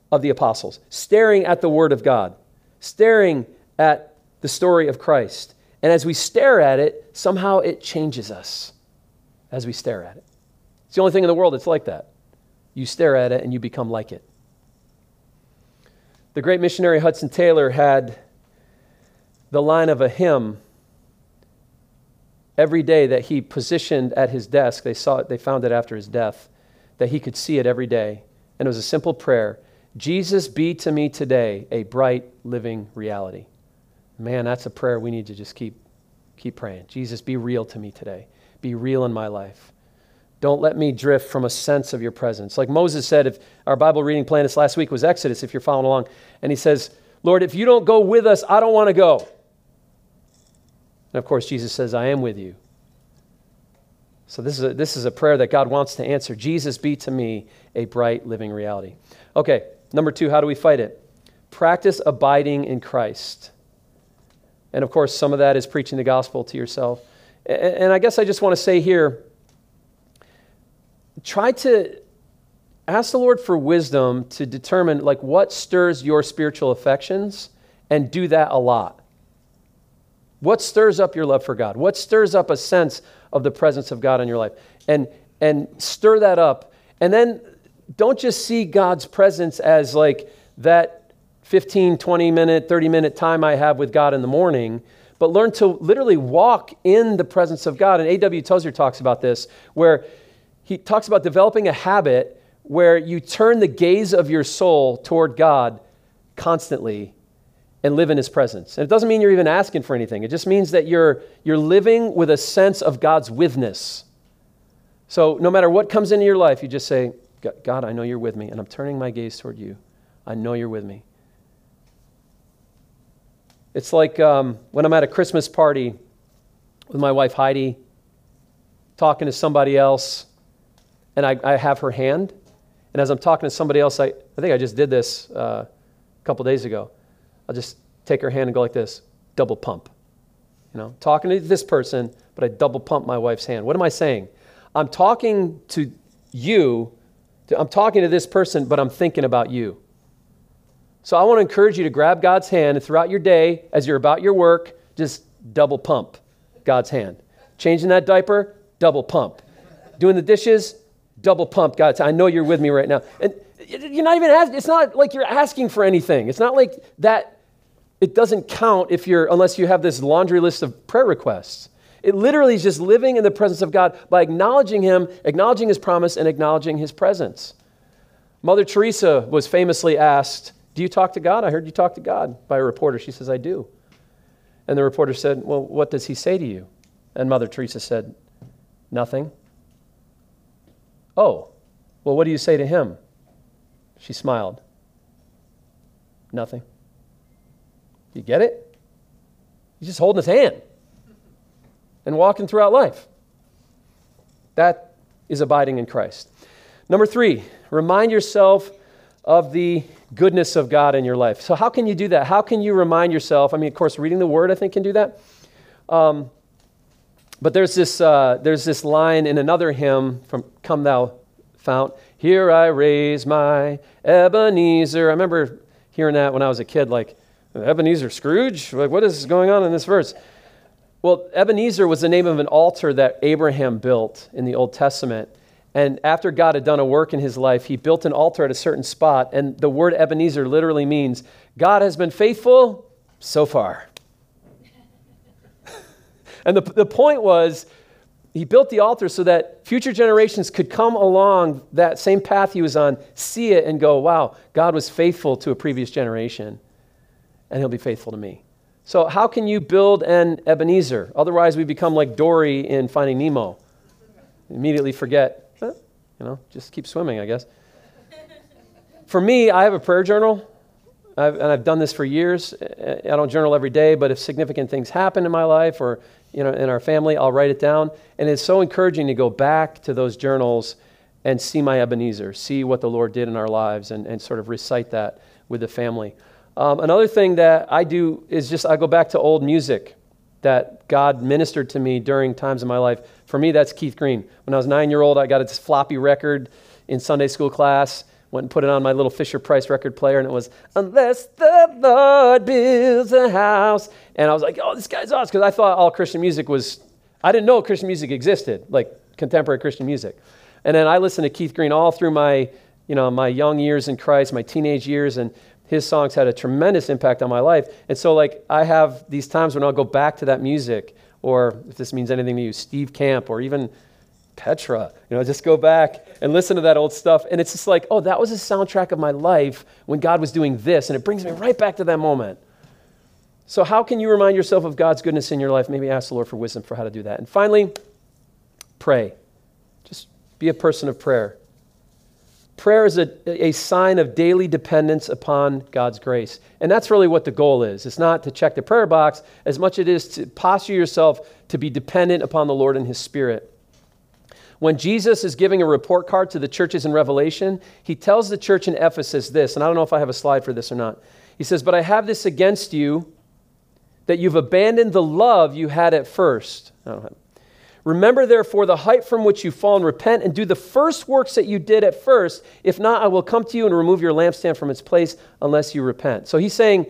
of 0.09 0.21
the 0.21 0.29
apostles 0.29 0.79
staring 0.89 1.45
at 1.45 1.59
the 1.59 1.69
word 1.69 1.91
of 1.91 2.03
God 2.03 2.33
staring 2.79 3.45
at 3.77 4.15
the 4.41 4.47
story 4.47 4.87
of 4.87 4.97
Christ 4.97 5.53
and 5.81 5.91
as 5.91 6.05
we 6.05 6.13
stare 6.13 6.61
at 6.61 6.79
it 6.79 7.09
somehow 7.13 7.59
it 7.59 7.81
changes 7.81 8.31
us 8.31 8.71
as 9.51 9.67
we 9.67 9.73
stare 9.73 10.03
at 10.03 10.15
it 10.15 10.23
it's 10.87 10.95
the 10.95 11.01
only 11.01 11.11
thing 11.11 11.23
in 11.23 11.27
the 11.27 11.33
world 11.33 11.53
that's 11.53 11.67
like 11.67 11.85
that 11.85 12.13
you 12.73 12.85
stare 12.85 13.15
at 13.15 13.31
it 13.31 13.43
and 13.43 13.53
you 13.53 13.59
become 13.59 13.89
like 13.89 14.11
it. 14.11 14.23
The 16.33 16.41
great 16.41 16.59
missionary 16.59 16.99
Hudson 16.99 17.29
Taylor 17.29 17.69
had 17.69 18.17
the 19.51 19.61
line 19.61 19.89
of 19.89 20.01
a 20.01 20.09
hymn 20.09 20.57
every 22.57 22.81
day 22.81 23.07
that 23.07 23.25
he 23.25 23.41
positioned 23.41 24.13
at 24.13 24.31
his 24.31 24.47
desk. 24.47 24.83
They 24.83 24.95
saw 24.95 25.17
it, 25.17 25.29
they 25.29 25.37
found 25.37 25.63
it 25.63 25.71
after 25.71 25.95
his 25.95 26.07
death, 26.07 26.49
that 26.97 27.09
he 27.09 27.19
could 27.19 27.35
see 27.35 27.59
it 27.59 27.67
every 27.67 27.87
day. 27.87 28.23
And 28.59 28.67
it 28.67 28.69
was 28.69 28.77
a 28.77 28.83
simple 28.83 29.13
prayer 29.13 29.59
Jesus, 29.95 30.47
be 30.47 30.73
to 30.75 30.91
me 30.91 31.09
today 31.09 31.67
a 31.71 31.83
bright, 31.83 32.25
living 32.43 32.89
reality. 32.95 33.45
Man, 34.17 34.45
that's 34.45 34.65
a 34.65 34.69
prayer 34.69 34.99
we 34.99 35.11
need 35.11 35.27
to 35.27 35.35
just 35.35 35.55
keep, 35.55 35.75
keep 36.37 36.55
praying. 36.55 36.85
Jesus, 36.87 37.21
be 37.21 37.37
real 37.37 37.65
to 37.65 37.79
me 37.79 37.91
today. 37.91 38.27
Be 38.61 38.75
real 38.75 39.05
in 39.05 39.13
my 39.13 39.27
life. 39.27 39.71
Don't 40.39 40.61
let 40.61 40.77
me 40.77 40.91
drift 40.91 41.29
from 41.29 41.45
a 41.45 41.49
sense 41.49 41.93
of 41.93 42.01
your 42.01 42.11
presence. 42.11 42.57
Like 42.57 42.69
Moses 42.69 43.07
said, 43.07 43.27
if 43.27 43.39
our 43.65 43.75
Bible 43.75 44.03
reading 44.03 44.25
plan 44.25 44.43
this 44.43 44.57
last 44.57 44.77
week 44.77 44.91
was 44.91 45.03
Exodus, 45.03 45.43
if 45.43 45.53
you're 45.53 45.61
following 45.61 45.85
along, 45.85 46.07
and 46.41 46.51
he 46.51 46.55
says, 46.55 46.91
Lord, 47.23 47.43
if 47.43 47.55
you 47.55 47.65
don't 47.65 47.85
go 47.85 47.99
with 48.01 48.27
us, 48.27 48.43
I 48.49 48.59
don't 48.59 48.73
want 48.73 48.87
to 48.87 48.93
go. 48.93 49.27
And 51.13 51.19
of 51.19 51.25
course, 51.25 51.47
Jesus 51.47 51.71
says, 51.71 51.93
I 51.93 52.07
am 52.07 52.21
with 52.21 52.37
you. 52.37 52.55
So 54.33 54.41
this 54.41 54.57
is 54.57 54.63
a, 54.63 54.73
this 54.73 54.97
is 54.97 55.05
a 55.05 55.11
prayer 55.11 55.37
that 55.37 55.51
God 55.51 55.67
wants 55.67 55.93
to 55.97 56.03
answer. 56.03 56.35
Jesus, 56.35 56.79
be 56.79 56.95
to 56.95 57.11
me 57.11 57.45
a 57.75 57.85
bright, 57.85 58.25
living 58.25 58.49
reality. 58.51 58.95
Okay, 59.35 59.61
number 59.93 60.11
two, 60.11 60.27
how 60.27 60.41
do 60.41 60.47
we 60.47 60.55
fight 60.55 60.79
it? 60.79 61.07
Practice 61.51 62.01
abiding 62.03 62.65
in 62.65 62.79
Christ. 62.79 63.51
And 64.73 64.83
of 64.83 64.89
course, 64.89 65.15
some 65.15 65.33
of 65.33 65.39
that 65.39 65.55
is 65.55 65.67
preaching 65.67 65.99
the 65.99 66.03
gospel 66.03 66.43
to 66.45 66.57
yourself. 66.57 66.99
And 67.45 67.93
I 67.93 67.99
guess 67.99 68.17
I 68.17 68.25
just 68.25 68.41
want 68.41 68.53
to 68.53 68.61
say 68.61 68.81
here, 68.81 69.23
try 71.23 71.51
to 71.51 72.01
ask 72.87 73.11
the 73.11 73.19
Lord 73.19 73.39
for 73.39 73.55
wisdom 73.55 74.27
to 74.29 74.47
determine 74.47 75.05
like 75.05 75.21
what 75.21 75.53
stirs 75.53 76.01
your 76.01 76.23
spiritual 76.23 76.71
affections 76.71 77.51
and 77.91 78.09
do 78.09 78.27
that 78.29 78.49
a 78.49 78.57
lot. 78.57 79.02
What 80.43 80.61
stirs 80.61 80.99
up 80.99 81.15
your 81.15 81.25
love 81.25 81.45
for 81.45 81.55
God? 81.55 81.77
What 81.77 81.95
stirs 81.95 82.35
up 82.35 82.49
a 82.49 82.57
sense 82.57 83.01
of 83.31 83.43
the 83.43 83.51
presence 83.51 83.91
of 83.91 84.01
God 84.01 84.19
in 84.19 84.27
your 84.27 84.37
life? 84.37 84.51
And 84.89 85.07
and 85.39 85.67
stir 85.77 86.19
that 86.19 86.37
up. 86.37 86.73
And 86.99 87.13
then 87.13 87.41
don't 87.97 88.19
just 88.19 88.45
see 88.45 88.65
God's 88.65 89.05
presence 89.05 89.59
as 89.59 89.95
like 89.95 90.29
that 90.57 91.11
15, 91.43 91.97
20 91.97 92.31
minute, 92.31 92.67
30 92.69 92.89
minute 92.89 93.15
time 93.15 93.43
I 93.43 93.55
have 93.55 93.77
with 93.77 93.93
God 93.93 94.13
in 94.13 94.21
the 94.21 94.27
morning, 94.27 94.81
but 95.19 95.31
learn 95.31 95.51
to 95.53 95.65
literally 95.65 96.17
walk 96.17 96.73
in 96.83 97.15
the 97.15 97.23
presence 97.23 97.65
of 97.65 97.77
God. 97.77 98.01
And 98.01 98.09
A.W. 98.09 98.41
Tozer 98.41 98.71
talks 98.71 98.99
about 98.99 99.21
this, 99.21 99.47
where 99.73 100.05
he 100.63 100.77
talks 100.77 101.07
about 101.07 101.23
developing 101.23 101.69
a 101.69 101.73
habit 101.73 102.41
where 102.63 102.97
you 102.97 103.19
turn 103.21 103.59
the 103.59 103.67
gaze 103.67 104.13
of 104.13 104.29
your 104.29 104.43
soul 104.43 104.97
toward 104.97 105.37
God 105.37 105.79
constantly 106.35 107.13
and 107.83 107.95
live 107.95 108.09
in 108.09 108.17
his 108.17 108.29
presence. 108.29 108.77
And 108.77 108.85
it 108.85 108.89
doesn't 108.89 109.09
mean 109.09 109.19
you're 109.19 109.31
even 109.31 109.47
asking 109.47 109.83
for 109.83 109.95
anything. 109.95 110.23
It 110.23 110.29
just 110.29 110.47
means 110.47 110.71
that 110.71 110.87
you're 110.87 111.21
you're 111.43 111.57
living 111.57 112.15
with 112.15 112.29
a 112.29 112.37
sense 112.37 112.81
of 112.81 112.99
God's 112.99 113.29
withness. 113.29 114.05
So 115.09 115.37
no 115.39 115.51
matter 115.51 115.69
what 115.69 115.89
comes 115.89 116.11
into 116.11 116.25
your 116.25 116.37
life, 116.37 116.63
you 116.63 116.69
just 116.69 116.87
say, 116.87 117.11
God, 117.63 117.83
I 117.83 117.91
know 117.91 118.03
you're 118.03 118.19
with 118.19 118.35
me, 118.35 118.49
and 118.49 118.59
I'm 118.59 118.65
turning 118.65 118.97
my 118.97 119.11
gaze 119.11 119.37
toward 119.37 119.59
you. 119.59 119.77
I 120.25 120.33
know 120.33 120.53
you're 120.53 120.69
with 120.69 120.85
me. 120.85 121.03
It's 123.73 123.91
like 123.91 124.19
um, 124.19 124.57
when 124.71 124.85
I'm 124.85 124.93
at 124.93 125.03
a 125.03 125.07
Christmas 125.07 125.49
party 125.49 125.93
with 126.87 127.01
my 127.01 127.11
wife 127.11 127.33
Heidi, 127.33 127.75
talking 128.97 129.25
to 129.25 129.31
somebody 129.31 129.77
else, 129.77 130.27
and 131.15 131.25
I, 131.25 131.37
I, 131.43 131.57
have 131.57 131.79
her 131.79 131.91
hand. 131.91 132.33
And 132.93 133.01
as 133.01 133.09
I'm 133.09 133.17
talking 133.17 133.47
to 133.47 133.51
somebody 133.51 133.79
else, 133.79 133.99
I, 133.99 134.05
I 134.05 134.41
think 134.41 134.53
I 134.53 134.57
just 134.57 134.75
did 134.75 134.89
this 134.89 135.29
uh, 135.31 135.65
a 135.65 136.25
couple 136.25 136.45
days 136.45 136.65
ago. 136.65 136.91
I'll 137.47 137.55
just 137.55 137.77
take 138.05 138.21
her 138.21 138.29
hand 138.29 138.47
and 138.47 138.53
go 138.53 138.61
like 138.61 138.73
this, 138.73 139.01
double 139.35 139.55
pump. 139.55 139.89
You 140.73 140.79
know, 140.79 140.95
talking 140.99 141.29
to 141.29 141.39
this 141.39 141.63
person, 141.63 142.13
but 142.35 142.43
I 142.43 142.47
double 142.47 142.79
pump 142.79 143.05
my 143.05 143.17
wife's 143.17 143.45
hand. 143.45 143.65
What 143.65 143.75
am 143.75 143.81
I 143.81 143.89
saying? 143.89 144.27
I'm 144.75 144.87
talking 144.87 145.61
to 145.69 145.91
you, 146.31 146.91
I'm 147.55 147.67
talking 147.67 148.01
to 148.01 148.07
this 148.07 148.25
person, 148.25 148.65
but 148.65 148.79
I'm 148.79 148.89
thinking 148.89 149.23
about 149.23 149.51
you. 149.51 149.77
So 151.03 151.17
I 151.17 151.23
want 151.23 151.37
to 151.37 151.41
encourage 151.41 151.77
you 151.77 151.83
to 151.83 151.89
grab 151.89 152.21
God's 152.21 152.49
hand 152.49 152.77
and 152.77 152.83
throughout 152.83 153.09
your 153.09 153.19
day, 153.19 153.65
as 153.73 153.85
you're 153.85 153.97
about 153.97 154.21
your 154.21 154.33
work, 154.33 154.73
just 154.95 155.23
double 155.53 155.77
pump 155.77 156.17
God's 156.63 156.89
hand. 156.89 157.17
Changing 157.57 157.89
that 157.89 158.05
diaper, 158.05 158.55
double 158.79 159.03
pump. 159.03 159.41
Doing 159.99 160.15
the 160.15 160.21
dishes, 160.21 160.75
double 161.23 161.47
pump, 161.47 161.75
God, 161.75 161.99
I 161.99 162.11
know 162.11 162.27
you're 162.27 162.43
with 162.43 162.61
me 162.61 162.69
right 162.69 162.87
now. 162.87 163.01
And 163.19 163.33
you're 163.67 164.03
not 164.03 164.17
even 164.17 164.29
asking, 164.29 164.55
it's 164.55 164.67
not 164.67 164.95
like 164.95 165.15
you're 165.15 165.25
asking 165.25 165.69
for 165.69 165.83
anything. 165.83 166.27
It's 166.27 166.39
not 166.39 166.53
like 166.53 166.71
that, 166.99 167.39
it 167.99 168.13
doesn't 168.13 168.47
count 168.47 168.91
if 168.91 169.07
you're, 169.07 169.25
unless 169.31 169.57
you 169.57 169.65
have 169.65 169.81
this 169.81 170.03
laundry 170.03 170.39
list 170.39 170.61
of 170.61 170.85
prayer 170.85 171.05
requests. 171.05 171.69
It 172.03 172.13
literally 172.13 172.55
is 172.55 172.63
just 172.63 172.81
living 172.81 173.15
in 173.15 173.23
the 173.23 173.31
presence 173.31 173.61
of 173.61 173.71
God 173.71 173.97
by 174.09 174.21
acknowledging 174.21 174.81
Him, 174.81 175.07
acknowledging 175.23 175.69
His 175.69 175.79
promise, 175.79 176.17
and 176.17 176.27
acknowledging 176.27 176.77
His 176.77 176.91
presence. 176.91 177.53
Mother 178.41 178.65
Teresa 178.65 179.21
was 179.21 179.47
famously 179.47 179.97
asked, 179.97 180.51
Do 180.75 180.81
you 180.81 180.89
talk 180.89 181.13
to 181.13 181.21
God? 181.21 181.45
I 181.45 181.49
heard 181.49 181.65
you 181.65 181.71
talk 181.71 181.95
to 181.95 182.01
God 182.01 182.45
by 182.49 182.57
a 182.57 182.63
reporter. 182.63 182.99
She 182.99 183.11
says, 183.11 183.29
I 183.29 183.37
do. 183.37 183.65
And 184.67 184.77
the 184.77 184.83
reporter 184.83 185.13
said, 185.13 185.41
Well, 185.43 185.63
what 185.63 185.89
does 185.89 186.05
He 186.05 186.13
say 186.13 186.37
to 186.37 186.45
you? 186.45 186.67
And 187.15 187.29
Mother 187.29 187.47
Teresa 187.47 187.79
said, 187.79 188.13
Nothing. 188.91 189.31
Oh, 191.15 191.49
well, 192.03 192.15
what 192.15 192.25
do 192.25 192.31
you 192.31 192.37
say 192.37 192.57
to 192.57 192.65
Him? 192.65 192.97
She 193.99 194.13
smiled. 194.13 194.61
Nothing. 196.31 196.63
You 198.13 198.21
get 198.21 198.41
it? 198.41 198.77
He's 199.79 199.89
just 199.89 199.99
holding 199.99 200.17
his 200.17 200.25
hand 200.25 200.61
and 202.05 202.17
walking 202.17 202.47
throughout 202.47 202.73
life. 202.73 203.07
That 204.55 204.95
is 205.29 205.41
abiding 205.41 205.77
in 205.77 205.85
Christ. 205.85 206.29
Number 206.89 207.05
three, 207.05 207.43
remind 207.69 208.11
yourself 208.11 208.71
of 209.23 209.51
the 209.53 209.83
goodness 210.13 210.55
of 210.55 210.69
God 210.69 210.95
in 210.95 211.05
your 211.05 211.15
life. 211.15 211.41
So, 211.41 211.55
how 211.55 211.69
can 211.69 211.87
you 211.87 211.95
do 211.95 212.07
that? 212.09 212.27
How 212.27 212.41
can 212.41 212.61
you 212.61 212.73
remind 212.73 213.13
yourself? 213.13 213.53
I 213.53 213.57
mean, 213.57 213.69
of 213.69 213.73
course, 213.73 213.97
reading 213.97 214.19
the 214.19 214.27
Word, 214.27 214.51
I 214.51 214.55
think, 214.55 214.73
can 214.73 214.83
do 214.83 214.93
that. 214.93 215.19
Um, 215.89 216.29
but 217.43 217.53
there's 217.53 217.75
this, 217.75 217.99
uh, 217.99 218.39
there's 218.41 218.63
this 218.63 218.85
line 218.85 219.27
in 219.27 219.37
another 219.37 219.73
hymn 219.73 220.21
from 220.29 220.45
Come 220.63 220.83
Thou 220.83 221.13
Fount. 221.57 221.93
Here 222.17 222.49
I 222.49 222.67
raise 222.67 223.25
my 223.25 223.79
Ebenezer. 224.05 225.09
I 225.09 225.11
remember 225.11 225.59
hearing 225.91 226.13
that 226.13 226.31
when 226.31 226.41
I 226.41 226.47
was 226.47 226.59
a 226.59 226.65
kid, 226.65 226.89
like, 226.89 227.17
Ebenezer 227.53 228.09
Scrooge? 228.09 228.71
Like, 228.71 228.89
what 228.89 229.03
is 229.03 229.25
going 229.25 229.49
on 229.49 229.63
in 229.63 229.73
this 229.73 229.83
verse? 229.83 230.13
Well, 231.01 231.29
Ebenezer 231.33 231.85
was 231.85 231.99
the 231.99 232.07
name 232.07 232.27
of 232.27 232.39
an 232.39 232.47
altar 232.47 232.93
that 232.93 233.19
Abraham 233.21 233.77
built 233.77 234.29
in 234.31 234.45
the 234.45 234.55
Old 234.55 234.71
Testament. 234.71 235.27
And 235.73 235.99
after 236.03 236.31
God 236.31 236.55
had 236.55 236.63
done 236.63 236.79
a 236.79 236.85
work 236.85 237.13
in 237.13 237.19
his 237.19 237.37
life, 237.37 237.65
he 237.65 237.75
built 237.75 238.05
an 238.05 238.13
altar 238.13 238.45
at 238.45 238.51
a 238.51 238.55
certain 238.55 238.83
spot. 238.83 239.31
And 239.33 239.57
the 239.59 239.69
word 239.69 239.93
Ebenezer 239.93 240.47
literally 240.47 240.85
means 240.85 241.23
God 241.57 241.81
has 241.81 241.97
been 241.97 242.09
faithful 242.09 242.89
so 243.19 243.45
far. 243.45 243.89
And 246.45 246.57
the, 246.57 246.61
the 246.61 246.85
point 246.85 247.21
was, 247.23 247.65
he 248.33 248.45
built 248.45 248.69
the 248.71 248.79
altar 248.79 249.09
so 249.09 249.23
that 249.23 249.65
future 249.65 249.93
generations 249.93 250.49
could 250.49 250.69
come 250.69 250.95
along 250.95 251.61
that 251.73 251.99
same 251.99 252.19
path 252.19 252.53
he 252.53 252.63
was 252.63 252.75
on, 252.75 252.97
see 253.13 253.51
it, 253.51 253.65
and 253.65 253.79
go, 253.79 253.99
wow, 253.99 254.35
God 254.53 254.73
was 254.73 254.89
faithful 254.89 255.37
to 255.37 255.51
a 255.51 255.55
previous 255.55 255.91
generation 255.91 256.59
and 257.51 257.59
he'll 257.59 257.69
be 257.69 257.77
faithful 257.77 258.11
to 258.11 258.17
me. 258.17 258.41
So, 258.83 259.05
how 259.05 259.27
can 259.27 259.47
you 259.47 259.61
build 259.61 260.03
an 260.03 260.41
Ebenezer? 260.47 261.13
Otherwise, 261.15 261.55
we 261.55 261.63
become 261.63 261.93
like 261.93 262.17
Dory 262.17 262.67
in 262.67 262.87
Finding 262.87 263.19
Nemo. 263.19 263.57
Immediately 264.49 264.91
forget, 264.91 265.51
you 265.61 265.75
know, 266.19 266.39
just 266.49 266.71
keep 266.71 266.87
swimming, 266.87 267.19
I 267.19 267.25
guess. 267.25 267.45
For 269.05 269.21
me, 269.21 269.51
I 269.51 269.63
have 269.63 269.73
a 269.73 269.79
prayer 269.79 270.03
journal, 270.03 270.49
I've, 271.15 271.35
and 271.35 271.43
I've 271.43 271.63
done 271.63 271.77
this 271.77 271.93
for 271.93 272.03
years. 272.03 272.53
I 272.61 273.01
don't 273.15 273.29
journal 273.29 273.53
every 273.53 273.69
day, 273.69 273.95
but 273.95 274.09
if 274.09 274.17
significant 274.17 274.69
things 274.69 274.89
happen 274.89 275.25
in 275.25 275.31
my 275.31 275.43
life 275.43 275.79
or 275.79 275.99
you 276.33 276.43
know, 276.43 276.51
in 276.51 276.69
our 276.69 276.79
family, 276.79 277.15
I'll 277.15 277.31
write 277.31 277.51
it 277.51 277.59
down. 277.59 277.91
And 278.17 278.27
it's 278.27 278.41
so 278.41 278.61
encouraging 278.61 279.07
to 279.07 279.13
go 279.13 279.29
back 279.29 279.81
to 279.83 279.93
those 279.93 280.17
journals 280.17 280.75
and 281.23 281.39
see 281.39 281.61
my 281.61 281.81
Ebenezer, 281.81 282.33
see 282.33 282.63
what 282.63 282.81
the 282.81 282.89
Lord 282.89 283.13
did 283.13 283.27
in 283.27 283.35
our 283.35 283.47
lives, 283.47 283.91
and, 283.91 284.05
and 284.05 284.21
sort 284.21 284.39
of 284.39 284.49
recite 284.49 284.91
that 284.91 285.21
with 285.47 285.61
the 285.61 285.67
family. 285.67 286.15
Um, 286.57 286.79
another 286.79 287.07
thing 287.07 287.35
that 287.35 287.71
I 287.71 287.83
do 287.83 288.25
is 288.29 288.49
just 288.49 288.65
I 288.65 288.75
go 288.75 288.87
back 288.87 289.09
to 289.09 289.19
old 289.19 289.43
music 289.43 289.95
that 290.41 290.87
God 290.87 291.21
ministered 291.21 291.69
to 291.71 291.79
me 291.79 291.99
during 291.99 292.35
times 292.35 292.61
in 292.61 292.67
my 292.67 292.77
life. 292.77 292.99
For 293.25 293.39
me, 293.39 293.51
that's 293.51 293.71
Keith 293.71 293.95
Green. 293.95 294.27
When 294.45 294.53
I 294.53 294.57
was 294.57 294.67
nine 294.67 294.89
year 294.89 295.01
old, 295.01 295.17
I 295.17 295.25
got 295.25 295.41
a 295.41 295.45
floppy 295.47 295.97
record 295.97 296.49
in 296.87 296.99
Sunday 296.99 297.27
school 297.27 297.49
class. 297.49 298.03
Went 298.33 298.45
and 298.45 298.51
put 298.51 298.63
it 298.63 298.69
on 298.71 298.81
my 298.81 298.93
little 298.93 299.11
Fisher 299.11 299.37
Price 299.37 299.69
record 299.69 299.95
player, 299.95 300.17
and 300.17 300.27
it 300.27 300.31
was 300.31 300.49
"Unless 300.75 301.27
the 301.37 301.69
Lord 301.77 302.45
builds 302.45 303.13
a 303.13 303.29
house." 303.29 303.89
And 304.15 304.27
I 304.27 304.33
was 304.33 304.41
like, 304.41 304.57
"Oh, 304.59 304.73
this 304.73 304.87
guy's 304.87 305.11
awesome!" 305.11 305.29
Because 305.31 305.45
I 305.45 305.51
thought 305.51 305.77
all 305.77 305.91
Christian 305.91 306.19
music 306.19 306.49
was. 306.49 306.79
I 307.23 307.31
didn't 307.31 307.45
know 307.45 307.61
Christian 307.61 307.85
music 307.85 308.09
existed, 308.09 308.65
like 308.69 308.91
contemporary 309.17 309.59
Christian 309.59 309.85
music. 309.85 310.17
And 310.65 310.75
then 310.75 310.87
I 310.87 310.97
listened 310.97 311.25
to 311.25 311.29
Keith 311.29 311.53
Green 311.53 311.71
all 311.71 311.91
through 311.91 312.09
my, 312.09 312.49
you 312.87 312.95
know, 312.95 313.11
my 313.11 313.27
young 313.27 313.59
years 313.59 313.87
in 313.87 313.97
Christ, 313.97 314.33
my 314.33 314.41
teenage 314.41 314.87
years, 314.87 315.17
and 315.17 315.29
his 315.67 315.85
songs 315.85 316.15
had 316.15 316.25
a 316.25 316.33
tremendous 316.33 316.89
impact 316.89 317.21
on 317.21 317.29
my 317.29 317.39
life. 317.39 317.67
And 317.87 317.95
so, 317.95 318.15
like, 318.15 318.43
I 318.49 318.63
have 318.63 319.07
these 319.09 319.27
times 319.27 319.53
when 319.53 319.63
I'll 319.63 319.71
go 319.71 319.83
back 319.83 320.17
to 320.17 320.25
that 320.25 320.41
music, 320.41 320.95
or 321.21 321.61
if 321.69 321.75
this 321.75 321.93
means 321.93 322.09
anything 322.09 322.35
to 322.37 322.41
you, 322.41 322.51
Steve 322.51 322.93
Camp, 322.93 323.29
or 323.29 323.41
even 323.41 323.69
Petra. 324.35 324.91
You 325.09 325.17
know, 325.17 325.23
just 325.23 325.43
go 325.43 325.57
back 325.57 326.05
and 326.21 326.33
listen 326.33 326.55
to 326.55 326.61
that 326.63 326.77
old 326.77 326.93
stuff. 326.93 327.23
And 327.29 327.39
it's 327.39 327.51
just 327.51 327.67
like, 327.67 327.85
oh, 327.91 327.99
that 328.01 328.19
was 328.19 328.31
a 328.31 328.35
soundtrack 328.35 328.91
of 328.91 328.99
my 328.99 329.11
life 329.11 329.65
when 329.85 329.99
God 329.99 330.19
was 330.19 330.31
doing 330.31 330.57
this. 330.57 330.89
And 330.89 330.97
it 330.97 331.05
brings 331.05 331.23
me 331.23 331.31
right 331.31 331.57
back 331.57 331.77
to 331.77 331.83
that 331.83 331.97
moment. 331.97 332.39
So, 333.45 333.63
how 333.63 333.83
can 333.83 333.99
you 333.99 334.09
remind 334.09 334.35
yourself 334.35 334.63
of 334.63 334.75
God's 334.75 335.01
goodness 335.01 335.31
in 335.31 335.39
your 335.39 335.51
life? 335.51 335.69
Maybe 335.69 335.89
ask 335.89 336.09
the 336.09 336.15
Lord 336.15 336.27
for 336.27 336.37
wisdom 336.37 336.63
for 336.63 336.75
how 336.75 336.83
to 336.83 336.89
do 336.89 337.03
that. 337.03 337.19
And 337.19 337.27
finally, 337.27 337.71
pray. 338.79 339.13
Just 339.83 340.07
be 340.39 340.47
a 340.47 340.53
person 340.53 340.89
of 340.89 340.99
prayer. 340.99 341.37
Prayer 342.55 342.85
is 342.85 342.97
a, 342.97 343.45
a 343.45 343.51
sign 343.51 343.99
of 343.99 344.15
daily 344.15 344.47
dependence 344.47 345.09
upon 345.09 345.65
God's 345.71 345.99
grace. 345.99 346.39
And 346.61 346.71
that's 346.71 346.89
really 346.89 347.07
what 347.07 347.25
the 347.25 347.31
goal 347.31 347.63
is. 347.63 347.85
It's 347.85 347.99
not 347.99 348.23
to 348.23 348.31
check 348.31 348.55
the 348.55 348.61
prayer 348.61 348.85
box 348.85 349.23
as 349.45 349.59
much 349.59 349.79
as 349.79 349.87
it 349.87 349.87
is 349.89 350.07
to 350.09 350.27
posture 350.27 350.73
yourself 350.73 351.27
to 351.49 351.57
be 351.57 351.69
dependent 351.69 352.23
upon 352.23 352.47
the 352.47 352.53
Lord 352.53 352.77
and 352.77 352.87
His 352.87 352.97
Spirit. 352.97 353.52
When 354.63 354.77
Jesus 354.77 355.25
is 355.25 355.35
giving 355.35 355.61
a 355.61 355.65
report 355.65 356.07
card 356.07 356.29
to 356.29 356.39
the 356.39 356.47
churches 356.47 356.85
in 356.85 356.93
Revelation, 356.93 357.59
he 357.83 357.95
tells 357.95 358.29
the 358.29 358.37
church 358.37 358.69
in 358.69 358.75
Ephesus 358.75 359.27
this, 359.27 359.57
and 359.57 359.63
I 359.63 359.67
don't 359.67 359.75
know 359.75 359.83
if 359.83 359.91
I 359.91 359.99
have 359.99 360.07
a 360.07 360.13
slide 360.13 360.45
for 360.45 360.53
this 360.53 360.71
or 360.71 360.75
not. 360.75 361.03
He 361.37 361.43
says, 361.43 361.61
But 361.61 361.75
I 361.75 361.81
have 361.81 362.07
this 362.07 362.25
against 362.25 362.71
you, 362.71 363.11
that 364.05 364.19
you've 364.19 364.37
abandoned 364.37 364.93
the 364.93 365.03
love 365.03 365.53
you 365.53 365.67
had 365.67 365.93
at 365.93 366.07
first. 366.07 366.71
Remember, 367.83 368.25
therefore, 368.25 368.65
the 368.65 368.77
height 368.77 369.03
from 369.03 369.25
which 369.25 369.43
you've 369.43 369.53
fallen, 369.53 369.83
repent 369.83 370.23
and 370.23 370.33
do 370.33 370.45
the 370.45 370.55
first 370.55 371.09
works 371.09 371.35
that 371.35 371.45
you 371.45 371.59
did 371.59 371.83
at 371.83 372.01
first. 372.01 372.45
If 372.63 372.79
not, 372.79 373.03
I 373.03 373.07
will 373.07 373.21
come 373.21 373.43
to 373.43 373.57
you 373.57 373.65
and 373.65 373.75
remove 373.75 374.01
your 374.01 374.13
lampstand 374.13 374.55
from 374.55 374.69
its 374.69 374.81
place 374.81 375.17
unless 375.41 375.75
you 375.75 375.83
repent. 375.83 376.29
So 376.29 376.37
he's 376.37 376.53
saying, 376.53 376.85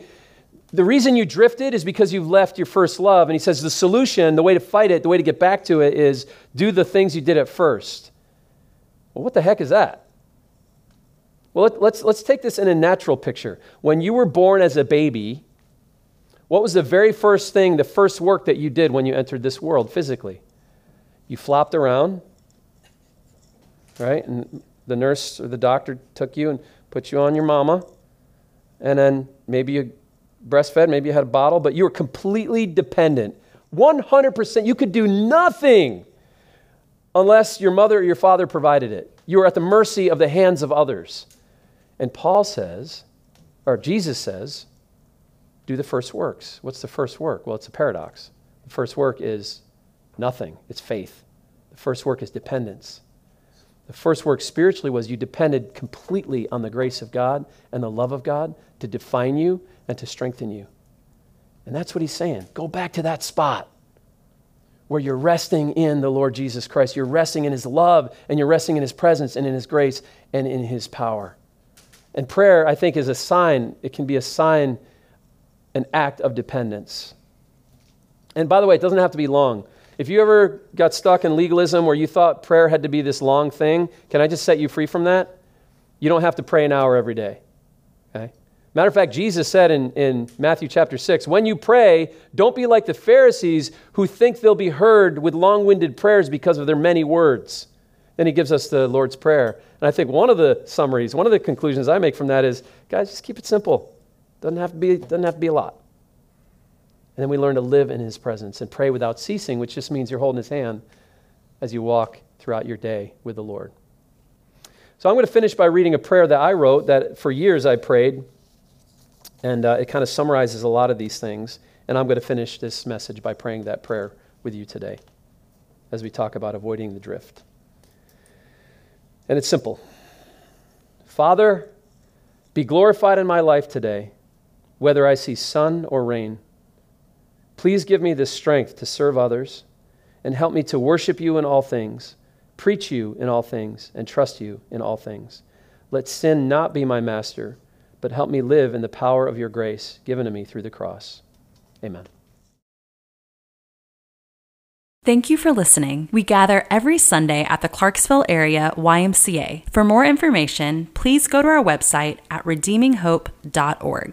the 0.74 0.84
reason 0.84 1.16
you 1.16 1.24
drifted 1.24 1.76
is 1.76 1.86
because 1.86 2.12
you've 2.12 2.28
left 2.28 2.58
your 2.58 2.66
first 2.66 3.00
love. 3.00 3.30
And 3.30 3.36
he 3.36 3.40
says 3.40 3.62
the 3.62 3.70
solution, 3.70 4.36
the 4.36 4.42
way 4.42 4.56
to 4.56 4.60
fight 4.60 4.90
it, 4.90 5.04
the 5.04 5.10
way 5.10 5.18
to 5.18 5.24
get 5.24 5.40
back 5.40 5.64
to 5.66 5.82
it 5.82 5.94
is 5.94 6.26
do 6.56 6.72
the 6.72 6.84
things 6.84 7.16
you 7.16 7.22
did 7.22 7.38
at 7.38 7.48
first. 7.48 8.12
Well, 9.14 9.24
what 9.24 9.36
the 9.36 9.42
heck 9.44 9.62
is 9.62 9.70
that? 9.70 10.08
Well, 11.54 11.66
let, 11.66 11.80
let's, 11.80 12.04
let's 12.04 12.24
take 12.24 12.42
this 12.42 12.58
in 12.58 12.68
a 12.68 12.74
natural 12.74 13.16
picture. 13.16 13.60
When 13.82 14.02
you 14.02 14.14
were 14.14 14.26
born 14.26 14.64
as 14.64 14.76
a 14.76 14.84
baby, 14.84 15.44
what 16.48 16.64
was 16.64 16.74
the 16.74 16.82
very 16.82 17.12
first 17.12 17.54
thing, 17.54 17.78
the 17.78 17.84
first 17.84 18.20
work 18.20 18.46
that 18.46 18.58
you 18.58 18.72
did 18.72 18.92
when 18.92 19.06
you 19.06 19.14
entered 19.14 19.44
this 19.44 19.62
world 19.62 19.94
physically? 19.94 20.42
You 21.28 21.38
flopped 21.38 21.76
around, 21.76 22.22
right? 24.00 24.26
And 24.26 24.64
the 24.88 24.96
nurse 24.96 25.40
or 25.40 25.48
the 25.48 25.58
doctor 25.58 26.00
took 26.16 26.36
you 26.36 26.50
and 26.50 26.60
put 26.90 27.12
you 27.12 27.20
on 27.20 27.36
your 27.36 27.46
mama. 27.46 27.84
And 28.82 28.98
then 28.98 29.30
maybe 29.48 29.74
you 29.74 29.94
breastfed, 30.48 30.90
maybe 30.90 31.10
you 31.10 31.14
had 31.14 31.24
a 31.24 31.28
bottle, 31.28 31.60
but 31.60 31.74
you 31.74 31.84
were 31.84 31.90
completely 31.90 32.66
dependent. 32.66 33.36
100%. 33.76 34.66
You 34.66 34.76
could 34.76 34.92
do 34.92 35.08
nothing 35.08 36.06
unless 37.16 37.60
your 37.62 37.72
mother 37.72 38.00
or 38.00 38.04
your 38.04 38.16
father 38.16 38.48
provided 38.48 38.92
it. 38.92 39.20
You 39.26 39.40
were 39.40 39.46
at 39.46 39.56
the 39.56 39.62
mercy 39.62 40.10
of 40.10 40.20
the 40.20 40.28
hands 40.28 40.62
of 40.62 40.72
others. 40.72 41.26
And 42.00 42.14
Paul 42.14 42.44
says, 42.44 43.04
or 43.66 43.78
Jesus 43.78 44.18
says, 44.18 44.66
do 45.66 45.78
the 45.78 45.84
first 45.84 46.14
works. 46.14 46.60
What's 46.62 46.82
the 46.82 46.88
first 46.88 47.20
work? 47.20 47.48
Well, 47.48 47.56
it's 47.56 47.68
a 47.68 47.72
paradox. 47.72 48.32
The 48.66 48.70
first 48.70 48.98
work 48.98 49.22
is 49.22 49.62
Nothing. 50.18 50.58
It's 50.70 50.82
faith. 50.82 51.24
The 51.72 51.78
first 51.78 52.06
work 52.06 52.22
is 52.22 52.30
dependence. 52.30 53.02
The 53.88 53.94
first 53.94 54.26
work 54.26 54.42
spiritually 54.42 54.90
was 54.90 55.10
you 55.10 55.18
depended 55.18 55.74
completely 55.74 56.48
on 56.50 56.62
the 56.62 56.70
grace 56.70 57.02
of 57.02 57.12
God 57.12 57.46
and 57.72 57.84
the 57.84 57.92
love 57.92 58.12
of 58.12 58.24
God 58.24 58.56
to 58.80 58.88
define 58.88 59.38
you 59.38 59.62
and 59.88 59.98
to 59.98 60.06
strengthen 60.06 60.50
you. 60.52 60.68
And 61.66 61.76
that's 61.76 61.96
what 61.96 62.02
he's 62.02 62.12
saying. 62.12 62.48
Go 62.54 62.68
back 62.68 62.94
to 62.94 63.04
that 63.04 63.24
spot 63.24 63.70
where 64.88 65.00
you're 65.00 65.18
resting 65.18 65.72
in 65.74 66.02
the 66.02 66.10
Lord 66.10 66.36
Jesus 66.36 66.68
Christ. 66.68 66.96
You're 66.96 67.06
resting 67.06 67.46
in 67.46 67.52
his 67.52 67.66
love 67.66 68.16
and 68.30 68.38
you're 68.38 68.48
resting 68.48 68.76
in 68.76 68.82
his 68.82 68.94
presence 68.94 69.36
and 69.36 69.48
in 69.48 69.54
his 69.54 69.66
grace 69.66 70.02
and 70.34 70.46
in 70.46 70.64
his 70.64 70.88
power. 70.88 71.38
And 72.14 72.28
prayer, 72.28 72.68
I 72.68 72.76
think, 72.76 72.96
is 72.96 73.08
a 73.08 73.16
sign, 73.16 73.76
it 73.82 73.94
can 73.94 74.06
be 74.06 74.18
a 74.18 74.22
sign, 74.22 74.78
an 75.74 75.86
act 75.94 76.22
of 76.22 76.36
dependence. 76.36 77.16
And 78.36 78.48
by 78.48 78.62
the 78.62 78.68
way, 78.68 78.76
it 78.76 78.82
doesn't 78.82 79.00
have 79.00 79.12
to 79.12 79.18
be 79.18 79.28
long. 79.28 79.66
If 79.98 80.10
you 80.10 80.22
ever 80.22 80.62
got 80.76 80.94
stuck 80.94 81.24
in 81.24 81.36
legalism 81.36 81.86
where 81.86 81.96
you 81.96 82.08
thought 82.08 82.44
prayer 82.44 82.68
had 82.68 82.84
to 82.84 82.90
be 82.90 83.02
this 83.02 83.22
long 83.22 83.52
thing, 83.52 83.90
can 84.10 84.22
I 84.22 84.28
just 84.28 84.44
set 84.44 84.60
you 84.60 84.68
free 84.68 84.86
from 84.86 85.04
that? 85.06 85.40
You 86.00 86.10
don't 86.10 86.22
have 86.22 86.36
to 86.36 86.44
pray 86.44 86.66
an 86.66 86.72
hour 86.72 86.96
every 86.96 87.14
day. 87.14 87.40
Matter 88.76 88.88
of 88.88 88.94
fact, 88.94 89.14
Jesus 89.14 89.48
said 89.48 89.70
in, 89.70 89.92
in 89.92 90.30
Matthew 90.40 90.68
chapter 90.68 90.98
6 90.98 91.28
when 91.28 91.46
you 91.46 91.56
pray, 91.56 92.12
don't 92.34 92.56
be 92.56 92.66
like 92.66 92.86
the 92.86 92.94
Pharisees 92.94 93.72
who 93.94 94.08
think 94.08 94.40
they'll 94.40 94.56
be 94.56 94.70
heard 94.70 95.20
with 95.20 95.36
long 95.36 95.66
winded 95.66 95.96
prayers 95.96 96.28
because 96.30 96.58
of 96.58 96.66
their 96.66 96.76
many 96.76 97.04
words. 97.04 97.68
Then 98.18 98.26
he 98.26 98.34
gives 98.34 98.52
us 98.52 98.68
the 98.68 98.88
Lord's 98.88 99.16
Prayer. 99.16 99.60
And 99.80 99.88
I 99.88 99.92
think 99.92 100.10
one 100.10 100.30
of 100.30 100.38
the 100.38 100.64
summaries, 100.66 101.14
one 101.14 101.26
of 101.26 101.32
the 101.32 101.40
conclusions 101.40 101.88
I 101.88 102.00
make 102.00 102.16
from 102.16 102.28
that 102.28 102.46
is 102.46 102.64
guys, 102.90 103.10
just 103.10 103.24
keep 103.24 103.38
it 103.38 103.46
simple. 103.46 103.96
Doesn't 104.42 104.58
have 104.58 104.72
to 104.72 104.78
be, 104.78 104.98
doesn't 104.98 105.24
have 105.24 105.36
to 105.36 105.40
be 105.40 105.48
a 105.48 105.54
lot. 105.54 105.76
And 107.16 107.22
then 107.22 107.30
we 107.30 107.38
learn 107.38 107.56
to 107.56 107.62
live 107.62 107.92
in 107.92 108.00
his 108.00 108.18
presence 108.18 108.62
and 108.62 108.72
pray 108.72 108.90
without 108.90 109.20
ceasing, 109.20 109.60
which 109.60 109.76
just 109.76 109.92
means 109.92 110.10
you're 110.10 110.20
holding 110.20 110.38
his 110.38 110.50
hand 110.50 110.82
as 111.62 111.74
you 111.74 111.84
walk 111.84 112.20
throughout 112.40 112.66
your 112.66 112.78
day 112.78 113.14
with 113.24 113.36
the 113.36 113.44
Lord. 113.44 113.72
So 114.98 115.10
I'm 115.10 115.16
going 115.16 115.26
to 115.26 115.32
finish 115.32 115.54
by 115.54 115.66
reading 115.66 115.94
a 115.94 116.00
prayer 116.00 116.26
that 116.26 116.40
I 116.40 116.54
wrote 116.54 116.88
that 116.88 117.18
for 117.20 117.32
years 117.32 117.66
I 117.66 117.76
prayed. 117.76 118.24
And 119.44 119.66
uh, 119.66 119.78
it 119.80 119.88
kind 119.88 120.02
of 120.02 120.10
summarizes 120.10 120.64
a 120.64 120.68
lot 120.68 120.90
of 120.90 120.98
these 120.98 121.20
things. 121.20 121.60
And 121.88 121.98
I'm 121.98 122.08
going 122.08 122.20
to 122.20 122.26
finish 122.26 122.60
this 122.60 122.86
message 122.86 123.22
by 123.22 123.34
praying 123.34 123.66
that 123.66 123.84
prayer 123.84 124.14
with 124.42 124.56
you 124.56 124.66
today 124.66 124.98
as 125.92 126.02
we 126.02 126.10
talk 126.10 126.36
about 126.36 126.56
avoiding 126.56 126.94
the 126.94 127.00
drift. 127.00 127.44
And 129.30 129.38
it's 129.38 129.48
simple 129.48 129.80
Father, 131.06 131.70
be 132.54 132.64
glorified 132.64 133.20
in 133.20 133.28
my 133.28 133.40
life 133.40 133.68
today, 133.68 134.12
whether 134.80 135.06
I 135.06 135.14
see 135.14 135.36
sun 135.36 135.86
or 135.86 136.04
rain. 136.04 136.40
Please 137.56 137.86
give 137.86 138.02
me 138.02 138.14
the 138.14 138.26
strength 138.26 138.76
to 138.78 138.86
serve 138.86 139.18
others 139.18 139.64
and 140.24 140.34
help 140.34 140.54
me 140.54 140.64
to 140.64 140.80
worship 140.80 141.20
you 141.20 141.38
in 141.38 141.46
all 141.46 141.62
things, 141.62 142.16
preach 142.58 142.92
you 142.92 143.16
in 143.20 143.30
all 143.30 143.44
things, 143.44 143.92
and 143.94 144.08
trust 144.08 144.42
you 144.42 144.62
in 144.72 144.82
all 144.82 144.98
things. 144.98 145.44
Let 145.92 146.08
sin 146.08 146.48
not 146.48 146.74
be 146.74 146.86
my 146.86 147.00
master, 147.00 147.58
but 148.04 148.12
help 148.12 148.30
me 148.30 148.42
live 148.42 148.76
in 148.76 148.82
the 148.82 148.90
power 148.90 149.28
of 149.28 149.38
your 149.38 149.48
grace 149.48 150.00
given 150.04 150.26
to 150.26 150.32
me 150.32 150.44
through 150.44 150.62
the 150.62 150.70
cross. 150.70 151.22
Amen. 151.82 152.06
Thank 155.06 155.30
you 155.30 155.38
for 155.38 155.54
listening. 155.54 156.10
We 156.12 156.22
gather 156.22 156.68
every 156.70 156.98
Sunday 156.98 157.46
at 157.46 157.62
the 157.62 157.70
Clarksville 157.70 158.26
area 158.28 158.74
YMCA. 158.76 159.72
For 159.72 159.86
more 159.86 160.04
information, 160.04 160.88
please 160.94 161.28
go 161.28 161.42
to 161.42 161.48
our 161.48 161.64
website 161.64 162.18
at 162.30 162.44
redeeminghope.org. 162.44 164.12